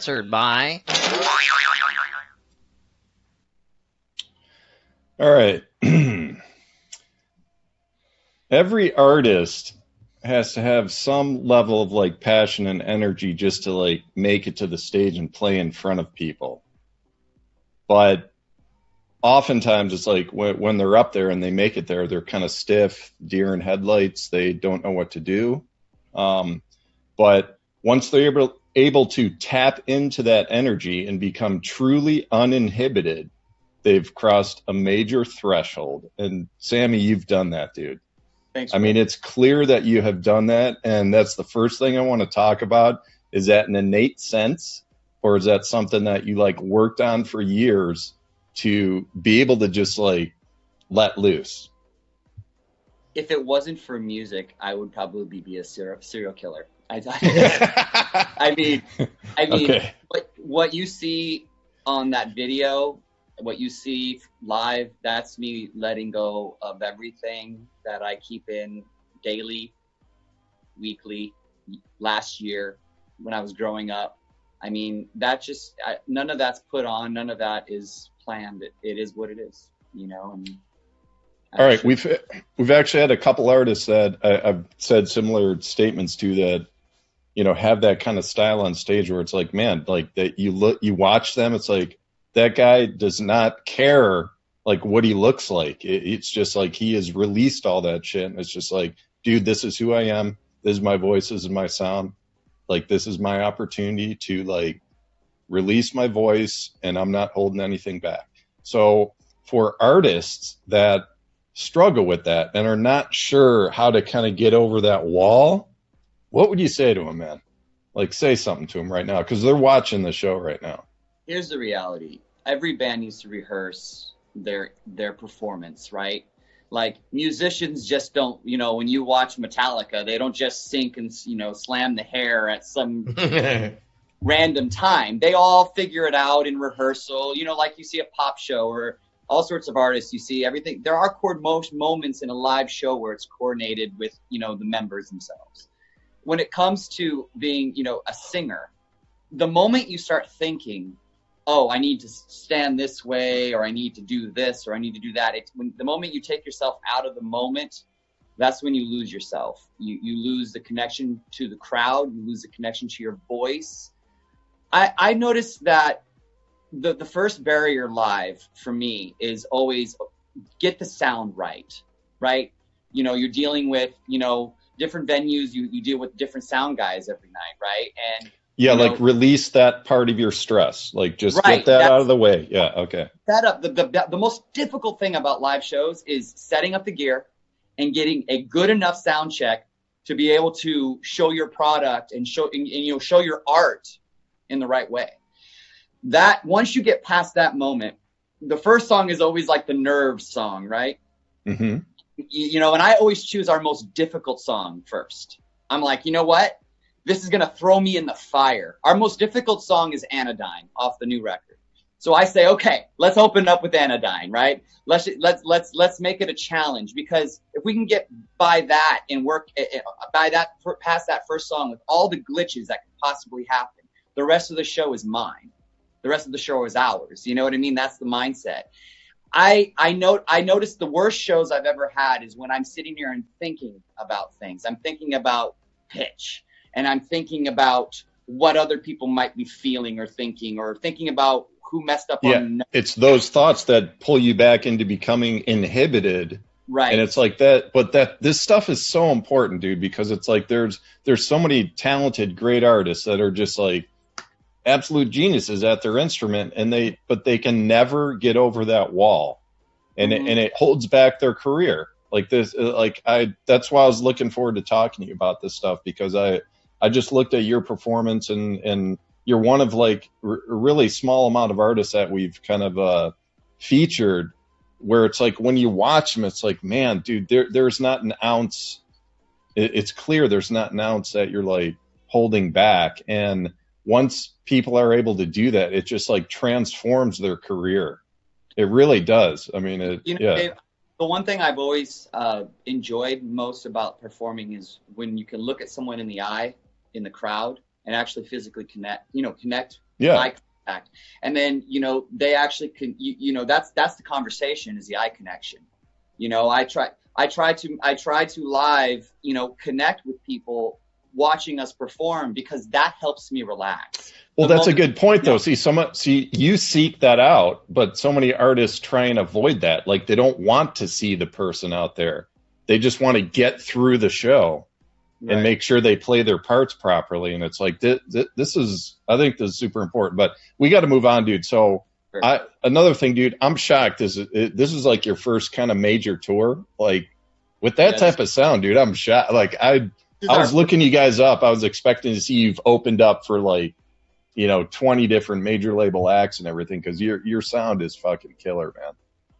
Sponsored 0.00 0.30
by. 0.30 0.82
All 5.18 5.30
right. 5.30 5.62
Every 8.50 8.94
artist 8.94 9.74
has 10.24 10.54
to 10.54 10.62
have 10.62 10.90
some 10.90 11.44
level 11.44 11.82
of 11.82 11.92
like 11.92 12.18
passion 12.18 12.66
and 12.66 12.80
energy 12.80 13.34
just 13.34 13.64
to 13.64 13.72
like 13.72 14.04
make 14.16 14.46
it 14.46 14.56
to 14.56 14.66
the 14.66 14.78
stage 14.78 15.18
and 15.18 15.30
play 15.30 15.58
in 15.58 15.70
front 15.70 16.00
of 16.00 16.14
people. 16.14 16.64
But 17.86 18.32
oftentimes 19.20 19.92
it's 19.92 20.06
like 20.06 20.32
when, 20.32 20.58
when 20.58 20.78
they're 20.78 20.96
up 20.96 21.12
there 21.12 21.28
and 21.28 21.42
they 21.42 21.50
make 21.50 21.76
it 21.76 21.86
there, 21.86 22.06
they're 22.06 22.22
kind 22.22 22.42
of 22.42 22.50
stiff, 22.50 23.12
deer 23.22 23.52
in 23.52 23.60
headlights. 23.60 24.30
They 24.30 24.54
don't 24.54 24.82
know 24.82 24.92
what 24.92 25.10
to 25.10 25.20
do. 25.20 25.62
Um, 26.14 26.62
but 27.18 27.58
once 27.82 28.08
they're 28.08 28.24
able, 28.24 28.59
able 28.74 29.06
to 29.06 29.30
tap 29.30 29.80
into 29.86 30.24
that 30.24 30.46
energy 30.50 31.06
and 31.06 31.20
become 31.20 31.60
truly 31.60 32.26
uninhibited, 32.30 33.30
they've 33.82 34.14
crossed 34.14 34.62
a 34.68 34.72
major 34.72 35.24
threshold. 35.24 36.10
And 36.18 36.48
Sammy, 36.58 36.98
you've 36.98 37.26
done 37.26 37.50
that, 37.50 37.74
dude. 37.74 38.00
Thanks. 38.54 38.74
I 38.74 38.78
mean, 38.78 38.96
it's 38.96 39.16
clear 39.16 39.64
that 39.64 39.84
you 39.84 40.02
have 40.02 40.22
done 40.22 40.46
that, 40.46 40.78
and 40.82 41.14
that's 41.14 41.36
the 41.36 41.44
first 41.44 41.78
thing 41.78 41.96
I 41.96 42.02
want 42.02 42.20
to 42.22 42.26
talk 42.26 42.62
about. 42.62 43.02
Is 43.30 43.46
that 43.46 43.68
an 43.68 43.76
innate 43.76 44.20
sense, 44.20 44.82
or 45.22 45.36
is 45.36 45.44
that 45.44 45.64
something 45.64 46.04
that 46.04 46.26
you 46.26 46.36
like 46.36 46.60
worked 46.60 47.00
on 47.00 47.24
for 47.24 47.40
years 47.40 48.12
to 48.56 49.06
be 49.20 49.40
able 49.40 49.58
to 49.58 49.68
just 49.68 49.98
like 49.98 50.32
let 50.90 51.16
loose? 51.16 51.70
if 53.14 53.30
it 53.30 53.44
wasn't 53.44 53.78
for 53.78 53.98
music, 53.98 54.54
I 54.60 54.74
would 54.74 54.92
probably 54.92 55.40
be 55.40 55.58
a 55.58 55.64
serial 55.64 56.00
serial 56.00 56.32
killer. 56.32 56.66
I, 56.90 58.36
I 58.38 58.54
mean, 58.54 58.82
I 59.38 59.46
mean, 59.46 59.70
okay. 59.70 59.94
what 60.08 60.30
what 60.36 60.74
you 60.74 60.86
see 60.86 61.46
on 61.86 62.10
that 62.10 62.34
video, 62.34 62.98
what 63.38 63.58
you 63.58 63.70
see 63.70 64.20
live, 64.42 64.90
that's 65.02 65.38
me 65.38 65.70
letting 65.74 66.10
go 66.10 66.58
of 66.60 66.82
everything 66.82 67.66
that 67.84 68.02
I 68.02 68.16
keep 68.16 68.48
in 68.48 68.82
daily, 69.22 69.72
weekly, 70.78 71.32
last 71.98 72.40
year 72.40 72.76
when 73.22 73.34
I 73.34 73.40
was 73.40 73.52
growing 73.52 73.90
up. 73.90 74.18
I 74.62 74.68
mean, 74.68 75.08
that 75.14 75.40
just 75.40 75.74
I, 75.84 75.96
none 76.06 76.28
of 76.30 76.38
that's 76.38 76.60
put 76.70 76.84
on, 76.84 77.14
none 77.14 77.30
of 77.30 77.38
that 77.38 77.64
is 77.68 78.10
planned. 78.22 78.62
It, 78.62 78.74
it 78.82 78.98
is 78.98 79.14
what 79.14 79.30
it 79.30 79.38
is, 79.38 79.70
you 79.94 80.06
know. 80.06 80.32
And 80.34 80.50
All 81.58 81.66
right, 81.66 81.82
we've 81.82 82.06
we've 82.58 82.70
actually 82.70 83.00
had 83.00 83.10
a 83.10 83.16
couple 83.16 83.48
artists 83.48 83.86
that 83.86 84.18
uh, 84.22 84.28
I, 84.28 84.48
I've 84.50 84.64
said 84.76 85.08
similar 85.08 85.60
statements 85.62 86.14
to 86.16 86.34
that, 86.36 86.66
you 87.34 87.44
know, 87.44 87.54
have 87.54 87.82
that 87.82 88.00
kind 88.00 88.18
of 88.18 88.24
style 88.24 88.60
on 88.62 88.74
stage 88.74 89.10
where 89.10 89.20
it's 89.20 89.32
like, 89.32 89.54
man, 89.54 89.84
like 89.86 90.14
that 90.14 90.38
you 90.38 90.50
look, 90.50 90.78
you 90.82 90.94
watch 90.94 91.34
them, 91.34 91.54
it's 91.54 91.68
like 91.68 91.98
that 92.34 92.54
guy 92.54 92.86
does 92.86 93.20
not 93.20 93.64
care 93.64 94.30
like 94.64 94.84
what 94.84 95.04
he 95.04 95.14
looks 95.14 95.50
like. 95.50 95.84
It, 95.84 96.06
it's 96.06 96.30
just 96.30 96.56
like 96.56 96.74
he 96.74 96.94
has 96.94 97.14
released 97.14 97.66
all 97.66 97.82
that 97.82 98.04
shit, 98.04 98.24
and 98.24 98.38
it's 98.38 98.52
just 98.52 98.72
like, 98.72 98.96
dude, 99.24 99.44
this 99.44 99.64
is 99.64 99.78
who 99.78 99.92
I 99.92 100.02
am. 100.04 100.36
This 100.62 100.72
is 100.76 100.82
my 100.82 100.96
voice. 100.96 101.28
This 101.28 101.42
is 101.42 101.50
my 101.50 101.66
sound. 101.66 102.12
Like 102.68 102.88
this 102.88 103.06
is 103.06 103.18
my 103.18 103.42
opportunity 103.42 104.14
to 104.14 104.44
like 104.44 104.80
release 105.48 105.94
my 105.94 106.08
voice, 106.08 106.70
and 106.82 106.98
I'm 106.98 107.10
not 107.10 107.32
holding 107.32 107.60
anything 107.60 108.00
back. 108.00 108.28
So 108.62 109.14
for 109.44 109.76
artists 109.80 110.56
that 110.68 111.04
struggle 111.54 112.06
with 112.06 112.24
that 112.24 112.52
and 112.54 112.66
are 112.66 112.76
not 112.76 113.12
sure 113.12 113.70
how 113.70 113.90
to 113.90 114.02
kind 114.02 114.26
of 114.26 114.36
get 114.36 114.54
over 114.54 114.82
that 114.82 115.04
wall, 115.04 115.69
what 116.30 116.48
would 116.48 116.60
you 116.60 116.68
say 116.68 116.94
to 116.94 117.04
them, 117.04 117.18
man? 117.18 117.40
Like, 117.94 118.12
say 118.12 118.36
something 118.36 118.66
to 118.68 118.78
them 118.78 118.90
right 118.90 119.04
now 119.04 119.18
because 119.18 119.42
they're 119.42 119.56
watching 119.56 120.02
the 120.02 120.12
show 120.12 120.36
right 120.36 120.62
now. 120.62 120.84
here's 121.26 121.48
the 121.48 121.58
reality. 121.58 122.20
Every 122.46 122.74
band 122.74 123.02
needs 123.02 123.20
to 123.22 123.28
rehearse 123.28 124.12
their 124.34 124.70
their 124.86 125.12
performance 125.12 125.92
right? 125.92 126.24
Like 126.70 126.96
musicians 127.12 127.86
just 127.86 128.14
don't 128.14 128.40
you 128.44 128.58
know 128.58 128.76
when 128.76 128.86
you 128.88 129.02
watch 129.02 129.36
metallica 129.36 130.06
they 130.06 130.18
don't 130.18 130.34
just 130.34 130.66
sink 130.70 130.96
and 130.96 131.10
you 131.24 131.36
know 131.36 131.52
slam 131.52 131.96
the 131.96 132.02
hair 132.04 132.48
at 132.48 132.64
some 132.64 133.06
random 134.22 134.70
time. 134.70 135.18
They 135.18 135.34
all 135.34 135.66
figure 135.74 136.06
it 136.06 136.14
out 136.14 136.46
in 136.46 136.58
rehearsal. 136.58 137.36
You 137.36 137.44
know 137.44 137.56
like 137.56 137.74
you 137.76 137.84
see 137.84 138.00
a 138.00 138.04
pop 138.16 138.38
show 138.38 138.68
or 138.68 138.98
all 139.28 139.42
sorts 139.42 139.68
of 139.68 139.76
artists 139.76 140.12
you 140.12 140.18
see 140.20 140.44
everything. 140.44 140.82
There 140.82 140.96
are 140.96 141.12
cord 141.12 141.42
most 141.42 141.72
moments 141.72 142.22
in 142.22 142.30
a 142.30 142.34
live 142.34 142.70
show 142.70 142.96
where 142.96 143.12
it's 143.12 143.26
coordinated 143.26 143.98
with 143.98 144.16
you 144.28 144.38
know 144.38 144.54
the 144.54 144.64
members 144.64 145.08
themselves 145.08 145.69
when 146.24 146.40
it 146.40 146.50
comes 146.50 146.88
to 146.88 147.28
being 147.38 147.74
you 147.74 147.84
know 147.84 148.02
a 148.06 148.14
singer 148.14 148.70
the 149.32 149.46
moment 149.46 149.88
you 149.88 149.98
start 149.98 150.30
thinking 150.30 150.96
oh, 151.46 151.68
I 151.68 151.78
need 151.78 151.98
to 152.00 152.08
stand 152.08 152.78
this 152.78 153.04
way, 153.04 153.54
or 153.54 153.64
I 153.64 153.72
need 153.72 153.96
to 153.96 154.00
do 154.00 154.30
this, 154.30 154.68
or 154.68 154.74
I 154.74 154.78
need 154.78 154.94
to 154.94 155.00
do 155.00 155.12
that. 155.14 155.34
It's 155.34 155.50
when 155.54 155.72
the 155.76 155.84
moment 155.84 156.14
you 156.14 156.20
take 156.20 156.46
yourself 156.46 156.78
out 156.88 157.06
of 157.06 157.16
the 157.16 157.22
moment, 157.22 157.82
that's 158.38 158.62
when 158.62 158.72
you 158.72 158.84
lose 158.88 159.12
yourself. 159.12 159.68
You 159.78 159.98
you 160.00 160.16
lose 160.16 160.52
the 160.52 160.60
connection 160.60 161.20
to 161.32 161.48
the 161.48 161.56
crowd. 161.56 162.14
You 162.14 162.24
lose 162.24 162.42
the 162.42 162.48
connection 162.48 162.86
to 162.88 163.02
your 163.02 163.18
voice. 163.26 163.90
I 164.72 164.92
I 164.96 165.14
noticed 165.14 165.64
that 165.64 166.04
the 166.72 166.94
the 166.94 167.04
first 167.04 167.42
barrier 167.42 167.90
live 167.90 168.46
for 168.54 168.72
me 168.72 169.16
is 169.18 169.44
always 169.46 169.96
get 170.60 170.78
the 170.78 170.84
sound 170.84 171.36
right, 171.36 171.82
right? 172.20 172.52
You 172.92 173.02
know, 173.02 173.14
you're 173.14 173.28
dealing 173.28 173.68
with 173.68 173.92
you 174.06 174.20
know 174.20 174.54
different 174.80 175.08
venues. 175.08 175.52
You 175.52 175.68
you 175.70 175.80
deal 175.82 175.98
with 175.98 176.16
different 176.16 176.44
sound 176.44 176.76
guys 176.76 177.08
every 177.08 177.30
night, 177.30 177.56
right? 177.62 177.90
And 178.20 178.32
Yeah, 178.56 178.72
You 178.72 178.78
know- 178.78 178.84
like 178.86 179.00
release 179.00 179.50
that 179.50 179.84
part 179.84 180.10
of 180.10 180.18
your 180.18 180.32
stress. 180.32 180.92
Like 180.92 181.16
just 181.16 181.36
Right, 181.44 181.58
get 181.58 181.66
that 181.66 181.82
out 181.92 182.00
of 182.00 182.08
the 182.08 182.16
way. 182.16 182.48
Yeah, 182.50 182.72
okay. 182.84 183.10
setup 183.28 183.62
the, 183.62 183.68
the 183.68 184.06
the 184.10 184.18
most 184.18 184.52
difficult 184.52 184.98
thing 184.98 185.14
about 185.14 185.40
live 185.40 185.62
shows 185.62 186.02
is 186.06 186.32
setting 186.36 186.74
up 186.74 186.84
the 186.84 186.92
gear 186.92 187.26
and 187.78 187.94
getting 187.94 188.24
a 188.28 188.42
good 188.42 188.70
enough 188.70 188.96
sound 188.96 189.30
check 189.30 189.66
to 190.06 190.14
be 190.16 190.30
able 190.32 190.50
to 190.50 190.98
show 191.02 191.30
your 191.30 191.48
product 191.48 192.10
and 192.12 192.26
show 192.26 192.44
and, 192.52 192.62
and, 192.66 192.84
you 192.86 192.92
know 192.92 192.98
show 192.98 193.20
your 193.20 193.42
art 193.46 193.86
in 194.48 194.58
the 194.58 194.66
right 194.66 194.90
way 194.90 195.08
that 196.04 196.44
once 196.44 196.74
you 196.74 196.82
get 196.82 197.02
past 197.04 197.34
that 197.34 197.56
moment 197.56 197.94
the 198.42 198.56
first 198.56 198.88
song 198.88 199.10
is 199.10 199.20
always 199.20 199.46
like 199.46 199.66
the 199.66 199.74
nerve 199.74 200.20
song 200.20 200.64
right 200.66 200.98
hmm 201.46 201.76
you, 202.28 202.60
know, 202.60 202.74
and 202.74 202.82
I 202.82 202.94
always 202.94 203.24
choose 203.24 203.48
our 203.48 203.60
most 203.60 203.94
difficult 203.94 204.40
song 204.40 204.82
first. 204.86 205.38
I'm 205.68 205.80
like, 205.80 206.04
you 206.04 206.12
know 206.12 206.24
what? 206.24 206.58
This 207.04 207.22
is 207.22 207.30
gonna 207.30 207.52
throw 207.54 207.80
me 207.80 207.96
in 207.96 208.06
the 208.06 208.14
fire. 208.14 208.76
Our 208.84 208.96
most 208.96 209.18
difficult 209.18 209.62
song 209.62 209.92
is 209.92 210.04
Anodyne 210.10 210.68
off 210.76 210.98
the 210.98 211.06
new 211.06 211.22
record. 211.22 211.56
So 211.98 212.14
I 212.14 212.24
say, 212.24 212.46
okay, 212.46 212.86
let's 212.96 213.18
open 213.18 213.46
up 213.46 213.62
with 213.62 213.74
Anodyne, 213.74 214.30
right? 214.30 214.62
Let's 214.86 215.08
let's 215.18 215.42
let's 215.44 215.72
let's 215.74 216.00
make 216.00 216.22
it 216.22 216.30
a 216.30 216.34
challenge 216.34 216.94
because 216.94 217.40
if 217.52 217.62
we 217.64 217.74
can 217.74 217.84
get 217.84 218.08
by 218.38 218.62
that 218.62 219.02
and 219.10 219.24
work 219.24 219.48
eh, 219.56 219.66
eh, 219.72 219.80
by 220.12 220.30
that 220.30 220.48
past 220.80 221.06
that 221.08 221.26
first 221.28 221.46
song 221.46 221.70
with 221.70 221.80
all 221.88 222.08
the 222.08 222.16
glitches 222.16 222.66
that 222.66 222.84
could 222.84 222.96
possibly 223.02 223.46
happen, 223.50 223.84
the 224.14 224.24
rest 224.24 224.50
of 224.50 224.56
the 224.56 224.64
show 224.64 224.94
is 224.94 225.04
mine. 225.04 225.50
The 226.02 226.08
rest 226.08 226.24
of 226.24 226.32
the 226.32 226.38
show 226.38 226.64
is 226.64 226.74
ours. 226.74 227.26
You 227.26 227.34
know 227.34 227.44
what 227.44 227.52
I 227.52 227.58
mean? 227.58 227.74
That's 227.74 227.98
the 227.98 228.06
mindset. 228.06 228.62
I 229.32 229.72
I 229.76 229.92
note 229.92 230.24
I 230.28 230.40
notice 230.42 230.76
the 230.76 230.86
worst 230.86 231.20
shows 231.20 231.50
I've 231.52 231.64
ever 231.66 231.90
had 231.94 232.22
is 232.24 232.36
when 232.36 232.50
I'm 232.50 232.64
sitting 232.64 232.96
here 232.96 233.12
and 233.12 233.24
thinking 233.38 233.82
about 233.98 234.34
things. 234.36 234.64
I'm 234.64 234.76
thinking 234.76 235.14
about 235.14 235.56
pitch 235.88 236.44
and 236.74 236.86
I'm 236.86 237.00
thinking 237.00 237.48
about 237.48 238.02
what 238.26 238.56
other 238.56 238.78
people 238.78 239.08
might 239.08 239.36
be 239.36 239.44
feeling 239.44 239.98
or 239.98 240.06
thinking 240.06 240.58
or 240.58 240.76
thinking 240.76 241.08
about 241.08 241.48
who 241.70 241.84
messed 241.84 242.10
up 242.10 242.20
Yeah. 242.22 242.36
on 242.38 242.62
It's 242.72 242.94
those 242.94 243.28
thoughts 243.28 243.64
that 243.64 244.00
pull 244.00 244.18
you 244.18 244.34
back 244.34 244.66
into 244.66 244.84
becoming 244.84 245.44
inhibited 245.46 246.40
right. 246.68 246.92
and 246.92 247.00
it's 247.00 247.16
like 247.16 247.38
that 247.38 247.72
but 247.72 247.92
that 247.92 248.20
this 248.22 248.40
stuff 248.40 248.68
is 248.68 248.84
so 248.86 249.10
important 249.10 249.60
dude 249.60 249.80
because 249.80 250.10
it's 250.10 250.28
like 250.28 250.48
there's 250.48 250.80
there's 251.04 251.26
so 251.26 251.38
many 251.38 251.68
talented 251.68 252.36
great 252.36 252.64
artists 252.64 253.04
that 253.04 253.20
are 253.20 253.30
just 253.30 253.58
like 253.58 253.88
absolute 254.66 255.10
geniuses 255.10 255.64
at 255.64 255.82
their 255.82 255.96
instrument 255.98 256.52
and 256.56 256.72
they 256.72 256.98
but 257.08 257.24
they 257.24 257.38
can 257.38 257.66
never 257.66 258.14
get 258.14 258.36
over 258.36 258.66
that 258.66 258.92
wall 258.92 259.40
and 259.96 260.12
Mhm. 260.12 260.16
it, 260.16 260.26
and 260.28 260.38
it 260.38 260.52
holds 260.54 260.86
back 260.86 261.18
their 261.18 261.34
career 261.34 261.88
like 262.12 262.28
this 262.28 262.54
uh, 262.58 262.74
like 262.76 263.00
i 263.06 263.32
that's 263.46 263.70
why 263.70 263.84
i 263.84 263.86
was 263.86 264.02
looking 264.02 264.30
forward 264.30 264.56
to 264.56 264.62
talking 264.62 265.04
to 265.04 265.08
you 265.08 265.14
about 265.14 265.40
this 265.40 265.54
stuff 265.54 265.80
because 265.84 266.14
i 266.14 266.40
i 266.80 266.88
just 266.90 267.10
looked 267.12 267.32
at 267.34 267.42
your 267.44 267.62
performance 267.62 268.28
and 268.28 268.58
and 268.58 268.98
you're 269.24 269.38
one 269.38 269.60
of 269.60 269.72
like 269.74 270.10
r- 270.22 270.40
a 270.48 270.54
really 270.54 270.88
small 270.88 271.26
amount 271.26 271.52
of 271.52 271.58
artists 271.58 271.94
that 271.94 272.10
we've 272.10 272.40
kind 272.42 272.62
of 272.62 272.78
uh 272.78 273.10
featured 273.58 274.32
where 274.78 275.04
it's 275.04 275.20
like 275.20 275.38
when 275.38 275.58
you 275.58 275.68
watch 275.68 276.14
them, 276.14 276.24
it's 276.24 276.42
like, 276.42 276.64
man, 276.64 277.00
dude, 277.00 277.28
there 277.28 277.46
there's 277.50 277.80
not 277.80 278.02
an 278.02 278.14
ounce. 278.24 278.80
It, 279.54 279.72
it's 279.74 279.92
clear 279.92 280.26
there's 280.26 280.50
not 280.50 280.72
an 280.72 280.80
ounce 280.80 281.12
that 281.12 281.30
you're 281.30 281.42
like 281.42 281.76
holding 282.06 282.52
back, 282.52 283.02
and 283.06 283.52
once 283.84 284.34
people 284.44 284.76
are 284.76 284.92
able 284.92 285.16
to 285.16 285.26
do 285.26 285.50
that, 285.52 285.72
it 285.72 285.86
just 285.86 286.08
like 286.08 286.28
transforms 286.28 287.18
their 287.18 287.36
career. 287.36 288.00
It 288.56 288.64
really 288.64 289.00
does. 289.00 289.50
I 289.54 289.60
mean, 289.60 289.80
it, 289.80 290.02
you 290.04 290.14
know, 290.14 290.20
yeah, 290.20 290.34
Dave, 290.34 290.52
the 290.98 291.06
one 291.06 291.24
thing 291.24 291.40
I've 291.40 291.58
always 291.58 292.08
uh, 292.12 292.44
enjoyed 292.66 293.22
most 293.22 293.64
about 293.64 294.00
performing 294.00 294.52
is 294.52 294.80
when 294.94 295.16
you 295.16 295.24
can 295.24 295.40
look 295.40 295.60
at 295.60 295.70
someone 295.70 296.00
in 296.00 296.08
the 296.08 296.20
eye 296.20 296.54
in 296.94 297.02
the 297.02 297.10
crowd 297.10 297.60
and 297.86 297.94
actually 297.94 298.26
physically 298.26 298.64
connect. 298.64 299.06
You 299.12 299.22
know, 299.22 299.32
connect 299.32 299.80
yeah, 299.98 300.16
eye 300.16 300.34
contact 300.66 300.90
and 301.22 301.36
then 301.36 301.62
you 301.66 301.80
know 301.80 302.06
they 302.12 302.34
actually 302.34 302.68
can 302.68 302.94
you, 302.98 303.14
you 303.18 303.32
know 303.32 303.44
that's 303.44 303.70
that's 303.72 303.96
the 303.96 304.02
conversation 304.02 304.76
is 304.76 304.86
the 304.86 304.96
eye 304.96 305.08
connection 305.08 305.60
you 306.18 306.28
know 306.28 306.48
i 306.48 306.64
try 306.64 306.90
i 307.16 307.26
try 307.26 307.52
to 307.52 307.78
i 307.82 307.94
try 307.94 308.24
to 308.24 308.42
live 308.42 309.10
you 309.22 309.34
know 309.34 309.56
connect 309.62 310.04
with 310.06 310.22
people 310.24 310.79
watching 311.14 311.58
us 311.58 311.72
perform 311.72 312.32
because 312.32 312.66
that 312.68 312.94
helps 313.00 313.30
me 313.32 313.42
relax 313.42 314.12
Well, 314.36 314.48
the 314.48 314.54
that's 314.54 314.66
a 314.66 314.72
good 314.72 314.96
point, 314.96 315.24
though. 315.24 315.32
Yeah. 315.32 315.38
See, 315.38 315.54
some 315.54 315.84
see 315.92 316.28
you 316.32 316.56
seek 316.56 317.00
that 317.00 317.20
out, 317.20 317.64
but 317.68 317.98
so 317.98 318.12
many 318.12 318.32
artists 318.32 318.78
try 318.78 319.06
and 319.06 319.18
avoid 319.18 319.62
that. 319.62 319.86
Like 319.86 320.06
they 320.06 320.14
don't 320.14 320.38
want 320.38 320.76
to 320.76 320.88
see 320.88 321.14
the 321.16 321.26
person 321.26 321.72
out 321.72 321.96
there; 321.96 322.28
they 322.66 322.78
just 322.78 323.00
want 323.00 323.16
to 323.16 323.22
get 323.22 323.60
through 323.60 323.98
the 323.98 324.08
show 324.08 324.66
and 325.28 325.42
make 325.42 325.60
sure 325.60 325.82
they 325.82 325.96
play 325.96 326.22
their 326.22 326.38
parts 326.38 326.72
properly. 326.72 327.34
And 327.34 327.44
it's 327.44 327.60
like 327.60 327.78
this, 327.80 328.00
this 328.36 328.56
is, 328.56 328.96
I 329.06 329.18
think, 329.18 329.36
this 329.36 329.50
is 329.50 329.58
super 329.58 329.82
important. 329.82 330.16
But 330.16 330.32
we 330.56 330.70
got 330.70 330.80
to 330.80 330.86
move 330.86 331.04
on, 331.04 331.24
dude. 331.26 331.44
So, 331.44 331.84
Sure. 332.12 332.24
I 332.24 332.40
another 332.64 332.92
thing, 332.94 333.14
dude, 333.14 333.36
I'm 333.40 333.54
shocked. 333.54 334.00
Is 334.00 334.16
it, 334.18 334.56
this 334.56 334.72
is 334.72 334.84
like 334.84 335.06
your 335.06 335.14
first 335.14 335.52
kind 335.52 335.70
of 335.70 335.76
major 335.76 336.16
tour? 336.16 336.64
Like 336.76 337.08
with 337.60 337.76
that 337.76 337.92
Yeah, 337.92 337.98
type 338.10 338.18
of 338.18 338.28
sound, 338.28 338.62
dude, 338.62 338.76
I'm 338.76 338.94
shocked. 338.94 339.32
Like 339.32 339.54
I 339.60 339.90
I 340.28 340.38
was 340.38 340.52
looking 340.52 340.80
you 340.80 340.90
guys 340.90 341.20
up. 341.20 341.42
I 341.42 341.50
was 341.50 341.64
expecting 341.64 342.14
to 342.14 342.20
see 342.20 342.34
you've 342.34 342.60
opened 342.66 343.00
up 343.00 343.26
for 343.26 343.40
like, 343.40 343.74
you 344.34 344.46
know, 344.46 344.64
20 344.64 345.06
different 345.06 345.42
major 345.42 345.74
label 345.74 346.08
acts 346.08 346.38
and 346.38 346.48
everything 346.48 346.80
because 346.80 347.00
your 347.00 347.24
your 347.26 347.40
sound 347.42 347.82
is 347.82 347.96
fucking 347.96 348.34
killer, 348.38 348.72
man. 348.78 348.92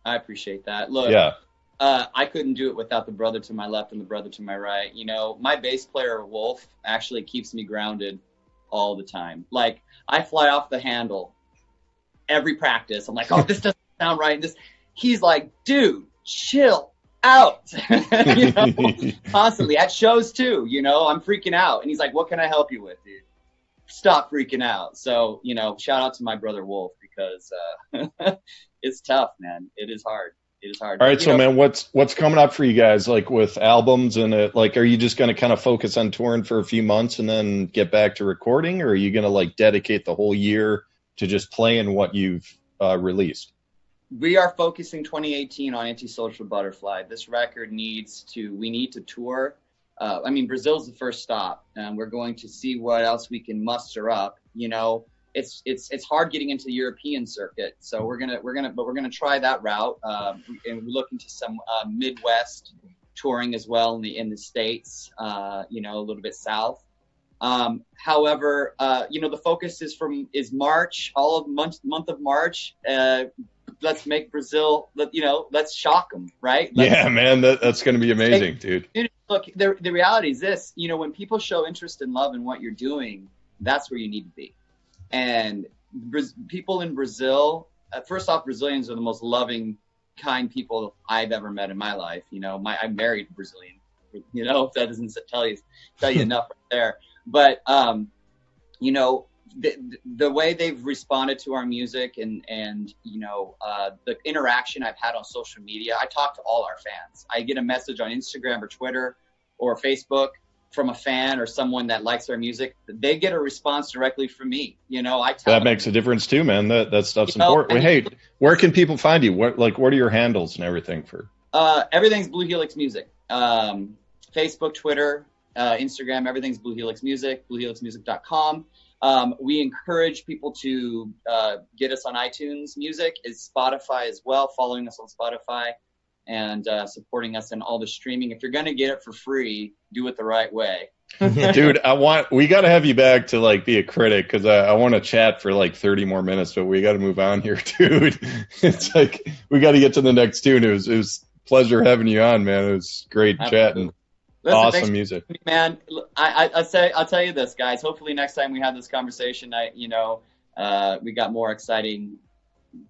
i 0.05 0.17
appreciate 0.17 0.65
that 0.65 0.91
look 0.91 1.11
Yeah, 1.11 1.33
uh, 1.81 2.07
I 2.15 2.27
couldn't 2.27 2.55
do 2.55 2.69
it 2.69 2.77
without 2.77 3.07
the 3.07 3.13
brother 3.13 3.41
to 3.41 3.55
my 3.55 3.67
left 3.67 3.93
and 3.93 4.01
the 4.01 4.05
brother 4.05 4.29
to 4.31 4.43
my 4.43 4.57
right. 4.57 4.93
You 4.95 5.07
know, 5.07 5.39
my 5.41 5.57
bass 5.57 5.87
player 5.87 6.25
Wolf 6.25 6.69
actually 6.85 7.23
keeps 7.23 7.55
me 7.55 7.65
grounded 7.65 8.19
all 8.69 8.97
the 8.97 9.03
time. 9.03 9.47
Like 9.51 9.83
I 10.07 10.23
fly 10.23 10.49
off 10.49 10.69
the 10.69 10.79
handle 10.79 11.35
every 12.29 12.57
practice. 12.57 13.09
I'm 13.09 13.15
like, 13.15 13.33
oh, 13.33 13.43
this 13.43 13.61
doesn't 13.63 13.79
sound 13.99 14.19
right. 14.19 14.35
And 14.35 14.43
this, 14.43 14.55
he's 14.93 15.23
like, 15.23 15.51
dude, 15.65 16.05
chill 16.25 16.90
out. 17.23 17.73
you 17.91 18.53
know, 18.53 19.13
constantly 19.31 19.77
at 19.77 19.91
shows 19.91 20.33
too. 20.33 20.67
You 20.69 20.83
know, 20.83 21.07
I'm 21.07 21.21
freaking 21.21 21.55
out, 21.55 21.83
and 21.83 21.91
he's 21.91 21.99
like, 21.99 22.15
what 22.15 22.29
can 22.29 22.41
I 22.41 22.47
help 22.47 22.73
you 22.73 22.83
with, 22.83 23.03
dude? 23.05 23.23
Stop 23.87 24.31
freaking 24.31 24.63
out. 24.63 24.97
So 24.97 25.41
you 25.43 25.55
know, 25.55 25.77
shout 25.79 26.03
out 26.03 26.15
to 26.15 26.23
my 26.23 26.37
brother 26.37 26.65
Wolf 26.65 26.93
because 27.01 27.53
uh, 28.25 28.33
it's 28.83 29.01
tough, 29.01 29.31
man. 29.41 29.71
It 29.77 29.91
is 29.91 30.03
hard. 30.07 30.33
It 30.63 30.69
is 30.69 30.79
hard. 30.79 31.01
All 31.01 31.09
right, 31.09 31.21
so 31.21 31.33
know, 31.33 31.39
man, 31.39 31.57
what's 31.57 31.89
what's 31.93 32.15
coming 32.15 32.39
up 32.39 32.53
for 32.53 32.65
you 32.65 32.75
guys? 32.75 33.09
Like 33.09 33.31
with 33.31 33.57
albums 33.57 34.17
and 34.19 34.35
it, 34.35 34.55
like, 34.55 34.77
are 34.77 34.85
you 34.85 34.99
just 34.99 35.17
going 35.17 35.35
to 35.35 35.41
kind 35.41 35.53
of 35.53 35.61
focus 35.61 35.97
on 35.97 36.11
touring 36.11 36.45
for 36.45 36.59
a 36.59 36.65
few 36.65 36.83
months 36.83 37.19
and 37.19 37.29
then 37.29 37.67
get 37.67 37.91
back 37.91 38.17
to 38.17 38.25
recording, 38.25 38.83
or 38.83 38.89
are 38.89 38.95
you 38.95 39.11
going 39.11 39.23
to 39.23 39.31
like 39.31 39.57
dedicate 39.57 40.05
the 40.05 40.15
whole 40.15 40.35
year 40.35 40.85
to 41.17 41.27
just 41.27 41.51
playing 41.51 41.95
what 41.95 42.15
you've 42.15 42.47
uh, 42.81 42.97
released? 42.99 43.53
We 44.19 44.37
are 44.37 44.55
focusing 44.57 45.05
2018 45.05 45.75
on 45.75 45.87
antisocial 45.87 46.45
butterfly 46.45 47.03
this 47.03 47.29
record 47.29 47.73
needs 47.73 48.23
to 48.25 48.55
we 48.57 48.71
need 48.71 48.91
to 48.93 49.01
tour 49.03 49.57
uh, 50.01 50.21
i 50.25 50.31
mean 50.31 50.47
brazil's 50.47 50.89
the 50.89 50.97
first 50.97 51.23
stop 51.23 51.65
and 51.77 51.97
we're 51.97 52.07
going 52.07 52.35
to 52.35 52.49
see 52.49 52.79
what 52.79 53.05
else 53.05 53.31
we 53.31 53.39
can 53.39 53.63
muster 53.63 54.11
up 54.11 54.39
you 54.55 54.69
know 54.69 55.05
it's 55.35 55.63
it's 55.65 55.91
it's 55.91 56.05
hard 56.05 56.33
getting 56.33 56.51
into 56.51 56.65
the 56.65 56.73
European 56.73 57.27
circuit. 57.27 57.77
So 57.81 58.05
we're 58.05 58.19
gonna 58.19 58.39
we're 58.43 58.55
gonna 58.55 58.71
but 58.71 58.87
we're 58.87 58.95
gonna 58.95 59.11
try 59.11 59.39
that 59.39 59.63
route. 59.63 59.99
Uh, 60.03 60.35
and 60.67 60.83
we're 60.83 60.89
looking 60.89 61.19
to 61.19 61.31
some 61.31 61.59
uh, 61.69 61.89
Midwest 61.89 62.75
touring 63.15 63.55
as 63.55 63.69
well 63.69 63.95
in 63.97 64.03
the 64.03 64.17
in 64.17 64.29
the 64.29 64.37
states. 64.37 65.11
Uh, 65.19 65.65
you 65.69 65.81
know, 65.81 65.99
a 65.99 66.01
little 66.01 66.23
bit 66.23 66.35
south. 66.35 66.85
Um, 67.41 67.85
however, 67.97 68.75
uh, 68.79 69.05
you 69.11 69.21
know 69.21 69.29
the 69.29 69.39
focus 69.39 69.81
is 69.83 69.95
from 69.95 70.29
is 70.33 70.53
March, 70.53 71.13
all 71.15 71.39
of 71.39 71.49
month 71.49 71.79
month 71.85 72.09
of 72.09 72.21
March. 72.21 72.75
Let's 73.83 74.07
make 74.07 74.31
Brazil. 74.31 74.91
Let, 74.95 75.15
you 75.15 75.23
know, 75.23 75.47
let's 75.51 75.75
shock 75.75 76.11
them, 76.11 76.31
right? 76.41 76.71
Let's, 76.75 76.91
Yeah, 76.91 77.09
man, 77.09 77.41
that, 77.43 77.61
that's 77.61 77.83
going 77.83 77.95
to 77.95 78.01
be 78.01 78.11
amazing, 78.11 78.57
dude. 78.57 78.89
Dude, 78.93 79.11
look, 79.29 79.47
the, 79.57 79.77
the 79.81 79.91
reality 79.91 80.31
is 80.31 80.41
this, 80.41 80.73
you 80.77 80.89
know, 80.89 80.97
when 80.97 81.13
people 81.13 81.39
show 81.39 81.67
interest 81.67 82.03
and 82.03 82.13
love 82.13 82.35
in 82.35 82.45
what 82.45 82.61
you're 82.61 82.73
doing, 82.73 83.29
that's 83.61 83.91
where 83.91 83.99
you 83.99 84.09
need 84.09 84.23
to 84.23 84.37
be. 84.37 84.55
And 85.11 85.67
people 86.49 86.83
in 86.83 86.95
Brazil, 86.95 87.69
uh, 87.93 88.01
first 88.03 88.29
off, 88.29 88.45
Brazilians 88.45 88.91
are 88.91 88.95
the 88.95 89.01
most 89.01 89.23
loving, 89.23 89.77
kind 90.17 90.51
people 90.51 90.95
I've 91.09 91.33
ever 91.33 91.51
met 91.51 91.71
in 91.71 91.79
my 91.79 91.95
life. 91.95 92.23
You 92.31 92.41
know, 92.41 92.59
my 92.59 92.79
I 92.81 92.89
married 92.89 93.29
a 93.31 93.35
Brazilian. 93.35 93.75
You 94.33 94.45
know, 94.45 94.65
if 94.65 94.73
that 94.75 94.87
doesn't 94.87 95.17
tell 95.29 95.47
you 95.47 95.57
tell 95.99 96.11
you 96.11 96.23
enough 96.29 96.49
right 96.51 96.71
there. 96.71 96.99
But 97.27 97.63
um, 97.67 98.09
you 98.79 98.93
know, 98.93 99.27
the, 99.59 99.77
the 100.17 100.31
way 100.31 100.55
they've 100.55 100.83
responded 100.85 101.39
to 101.41 101.55
our 101.55 101.67
music 101.67 102.19
and 102.19 102.45
and 102.49 102.95
you 103.03 103.19
know 103.21 103.57
uh, 103.61 103.91
the 104.07 104.17
interaction 104.25 104.83
I've 104.83 104.99
had 105.01 105.15
on 105.15 105.25
social 105.25 105.63
media. 105.63 105.97
I 106.01 106.07
talk 106.07 106.35
to 106.37 106.43
all 106.43 106.65
our 106.65 106.77
fans. 106.79 107.27
I 107.35 107.43
get 107.43 107.57
a 107.59 107.63
message 107.63 108.01
on 108.01 108.11
Instagram 108.11 108.63
or 108.63 108.69
Twitter 108.69 109.17
or 109.59 109.77
Facebook 109.77 110.29
from 110.73 110.89
a 110.89 110.95
fan 110.95 111.41
or 111.41 111.47
someone 111.47 111.89
that 111.89 112.05
likes 112.05 112.31
our 112.31 112.37
music. 112.37 112.77
They 112.87 113.19
get 113.19 113.33
a 113.33 113.39
response 113.41 113.91
directly 113.91 114.29
from 114.29 114.51
me. 114.51 114.79
You 114.89 115.03
know, 115.03 115.21
I 115.21 115.33
tell 115.33 115.53
That 115.53 115.59
them, 115.61 115.65
makes 115.65 115.87
a 115.89 115.93
difference 115.93 116.29
too, 116.29 116.45
man. 116.45 116.69
That 116.69 116.91
that 116.93 117.07
stuff's 117.07 117.35
You 117.35 117.41
know, 117.41 117.59
important. 117.61 117.81
hey, 117.83 118.07
where 118.39 118.55
can 118.57 118.71
people 118.71 118.97
find 118.97 119.25
you? 119.25 119.33
What 119.33 119.59
like 119.59 119.79
what 119.79 119.93
are 119.93 119.97
your 119.97 120.11
handles 120.11 120.55
and 120.57 120.65
everything 120.65 121.03
for? 121.03 121.29
Uh, 121.53 121.83
everything's 121.91 122.29
Blue 122.29 122.47
Helix 122.47 122.77
Music. 122.77 123.09
Um, 123.29 123.97
Facebook, 124.35 124.75
Twitter, 124.75 125.27
uh, 125.57 125.77
Instagram, 125.77 126.29
everything's 126.29 126.59
Blue 126.59 126.75
Helix 126.75 127.03
Music, 127.03 127.49
bluehelixmusic.com. 127.49 128.65
Um, 129.03 129.35
we 129.41 129.61
encourage 129.61 130.27
people 130.27 130.53
to 130.63 131.13
uh, 131.29 131.57
get 131.77 131.91
us 131.93 132.05
on 132.05 132.15
iTunes 132.15 132.77
Music, 132.77 133.17
is 133.25 133.51
Spotify 133.55 134.09
as 134.09 134.21
well, 134.25 134.53
following 134.57 134.87
us 134.89 134.99
on 135.01 135.07
Spotify 135.09 135.73
and 136.27 136.67
uh, 136.69 136.87
supporting 136.87 137.35
us 137.37 137.53
in 137.53 137.63
all 137.63 137.79
the 137.79 137.87
streaming. 137.87 138.31
If 138.31 138.43
you're 138.43 138.53
going 138.53 138.67
to 138.67 138.75
get 138.75 138.91
it 138.91 139.03
for 139.03 139.13
free, 139.13 139.75
do 139.93 140.07
it 140.09 140.17
the 140.17 140.25
right 140.25 140.53
way. 140.53 140.91
Dude, 141.19 141.81
I 141.83 141.95
want 141.95 142.31
we 142.31 142.47
got 142.47 142.61
to 142.61 142.69
have 142.69 142.85
you 142.85 142.95
back 142.95 143.29
to 143.29 143.41
like 143.41 143.65
be 143.65 143.79
a 143.79 143.83
critic 143.83 144.27
because 144.27 144.47
I, 144.47 144.67
I 144.67 144.73
want 144.75 144.95
to 144.95 145.01
chat 145.01 145.43
for 145.43 145.53
like 145.53 145.75
30 145.75 146.05
more 146.05 146.23
minutes, 146.23 146.55
but 146.55 146.67
we 146.67 146.83
got 146.83 146.93
to 146.93 147.01
move 147.01 147.19
on 147.19 147.41
here, 147.41 147.57
dude. 147.79 148.17
It's 148.63 148.95
like 148.95 149.27
we 149.49 149.59
got 149.59 149.73
to 149.73 149.81
get 149.81 149.95
to 149.95 150.03
the 150.03 150.13
next 150.13 150.43
tune. 150.43 150.63
It 150.63 150.71
was 150.71 150.87
it 150.87 150.97
was 150.97 151.27
pleasure 151.47 151.83
having 151.83 152.07
you 152.07 152.23
on, 152.23 152.45
man. 152.45 152.71
It 152.71 152.75
was 152.75 153.09
great 153.11 153.41
chatting. 153.41 153.93
Listen, 154.43 154.59
awesome 154.59 154.93
music. 154.93 155.25
man. 155.45 155.79
I, 156.17 156.47
I, 156.47 156.61
I 156.61 156.63
say, 156.63 156.91
I'll 156.93 157.05
tell 157.07 157.23
you 157.23 157.33
this, 157.33 157.55
guys. 157.55 157.83
Hopefully, 157.83 158.15
next 158.15 158.35
time 158.35 158.53
we 158.53 158.61
have 158.61 158.75
this 158.75 158.89
conversation, 158.89 159.53
I, 159.53 159.71
you 159.75 159.89
know, 159.89 160.21
uh, 160.57 160.99
we 161.03 161.13
got 161.13 161.33
more 161.33 161.51
exciting 161.53 162.17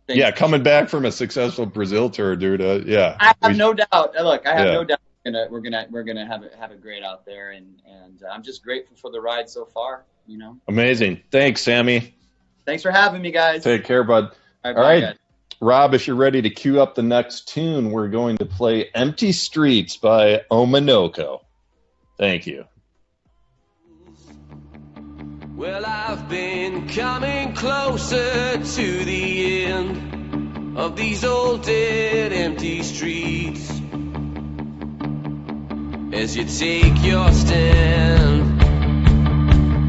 things. 0.07 0.19
Yeah, 0.19 0.31
coming 0.31 0.63
back 0.63 0.89
from 0.89 1.05
a 1.07 1.13
successful 1.13 1.67
Brazil 1.67 2.09
tour, 2.11 2.37
dude. 2.37 2.61
Uh, 2.63 2.81
yeah, 2.87 3.17
I 3.19 3.35
have 3.43 3.53
We- 3.53 3.59
no 3.59 3.75
doubt. 3.75 3.91
uh, 3.93 4.23
Look, 4.23 4.47
I 4.47 4.55
have 4.55 4.67
Yeah. 4.67 4.73
no 4.75 4.85
doubt 4.85 5.01
we're 5.25 5.33
gonna 5.33 5.47
we're 5.51 5.61
gonna 5.61 5.87
we're 5.91 6.05
gonna 6.05 6.27
have 6.27 6.43
it 6.45 6.55
have 6.59 6.71
it 6.71 6.81
great 6.81 7.03
out 7.03 7.27
there, 7.27 7.51
and 7.51 7.81
and 7.87 8.23
uh, 8.23 8.29
I'm 8.33 8.43
just 8.43 8.63
grateful 8.63 8.97
for 8.97 9.11
the 9.11 9.21
ride 9.21 9.51
so 9.51 9.65
far. 9.65 10.05
You 10.29 10.39
know, 10.39 10.57
amazing. 10.69 11.21
Thanks, 11.33 11.63
Sammy. 11.63 12.15
thanks 12.65 12.83
for 12.85 12.91
having 12.93 13.21
me, 13.23 13.33
guys. 13.33 13.65
Take 13.65 13.85
care, 13.85 14.05
bud. 14.05 14.31
All 14.65 14.73
right, 14.75 14.77
All 14.77 14.83
right. 15.09 15.17
Rob, 15.63 15.93
if 15.93 16.07
you're 16.07 16.17
ready 16.17 16.41
to 16.41 16.49
cue 16.49 16.81
up 16.81 16.95
the 16.95 17.03
next 17.03 17.49
tune, 17.49 17.91
we're 17.91 18.09
going 18.09 18.39
to 18.39 18.47
play 18.47 18.89
Empty 18.95 19.33
Streets 19.33 19.99
by 19.99 20.43
Omanoko. 20.51 21.41
Thank 22.17 22.47
you. 22.47 22.65
Well, 25.55 25.85
I've 25.85 26.27
been 26.31 26.89
coming 26.89 27.53
closer 27.53 28.57
to 28.57 29.05
the 29.05 29.65
end 29.67 30.79
of 30.79 30.97
these 30.97 31.23
old 31.27 31.65
dead 31.65 32.33
empty 32.33 32.83
streets. 32.83 33.69
As 36.15 36.35
you 36.35 36.47
take 36.47 37.05
your 37.05 37.31
stand, 37.33 38.63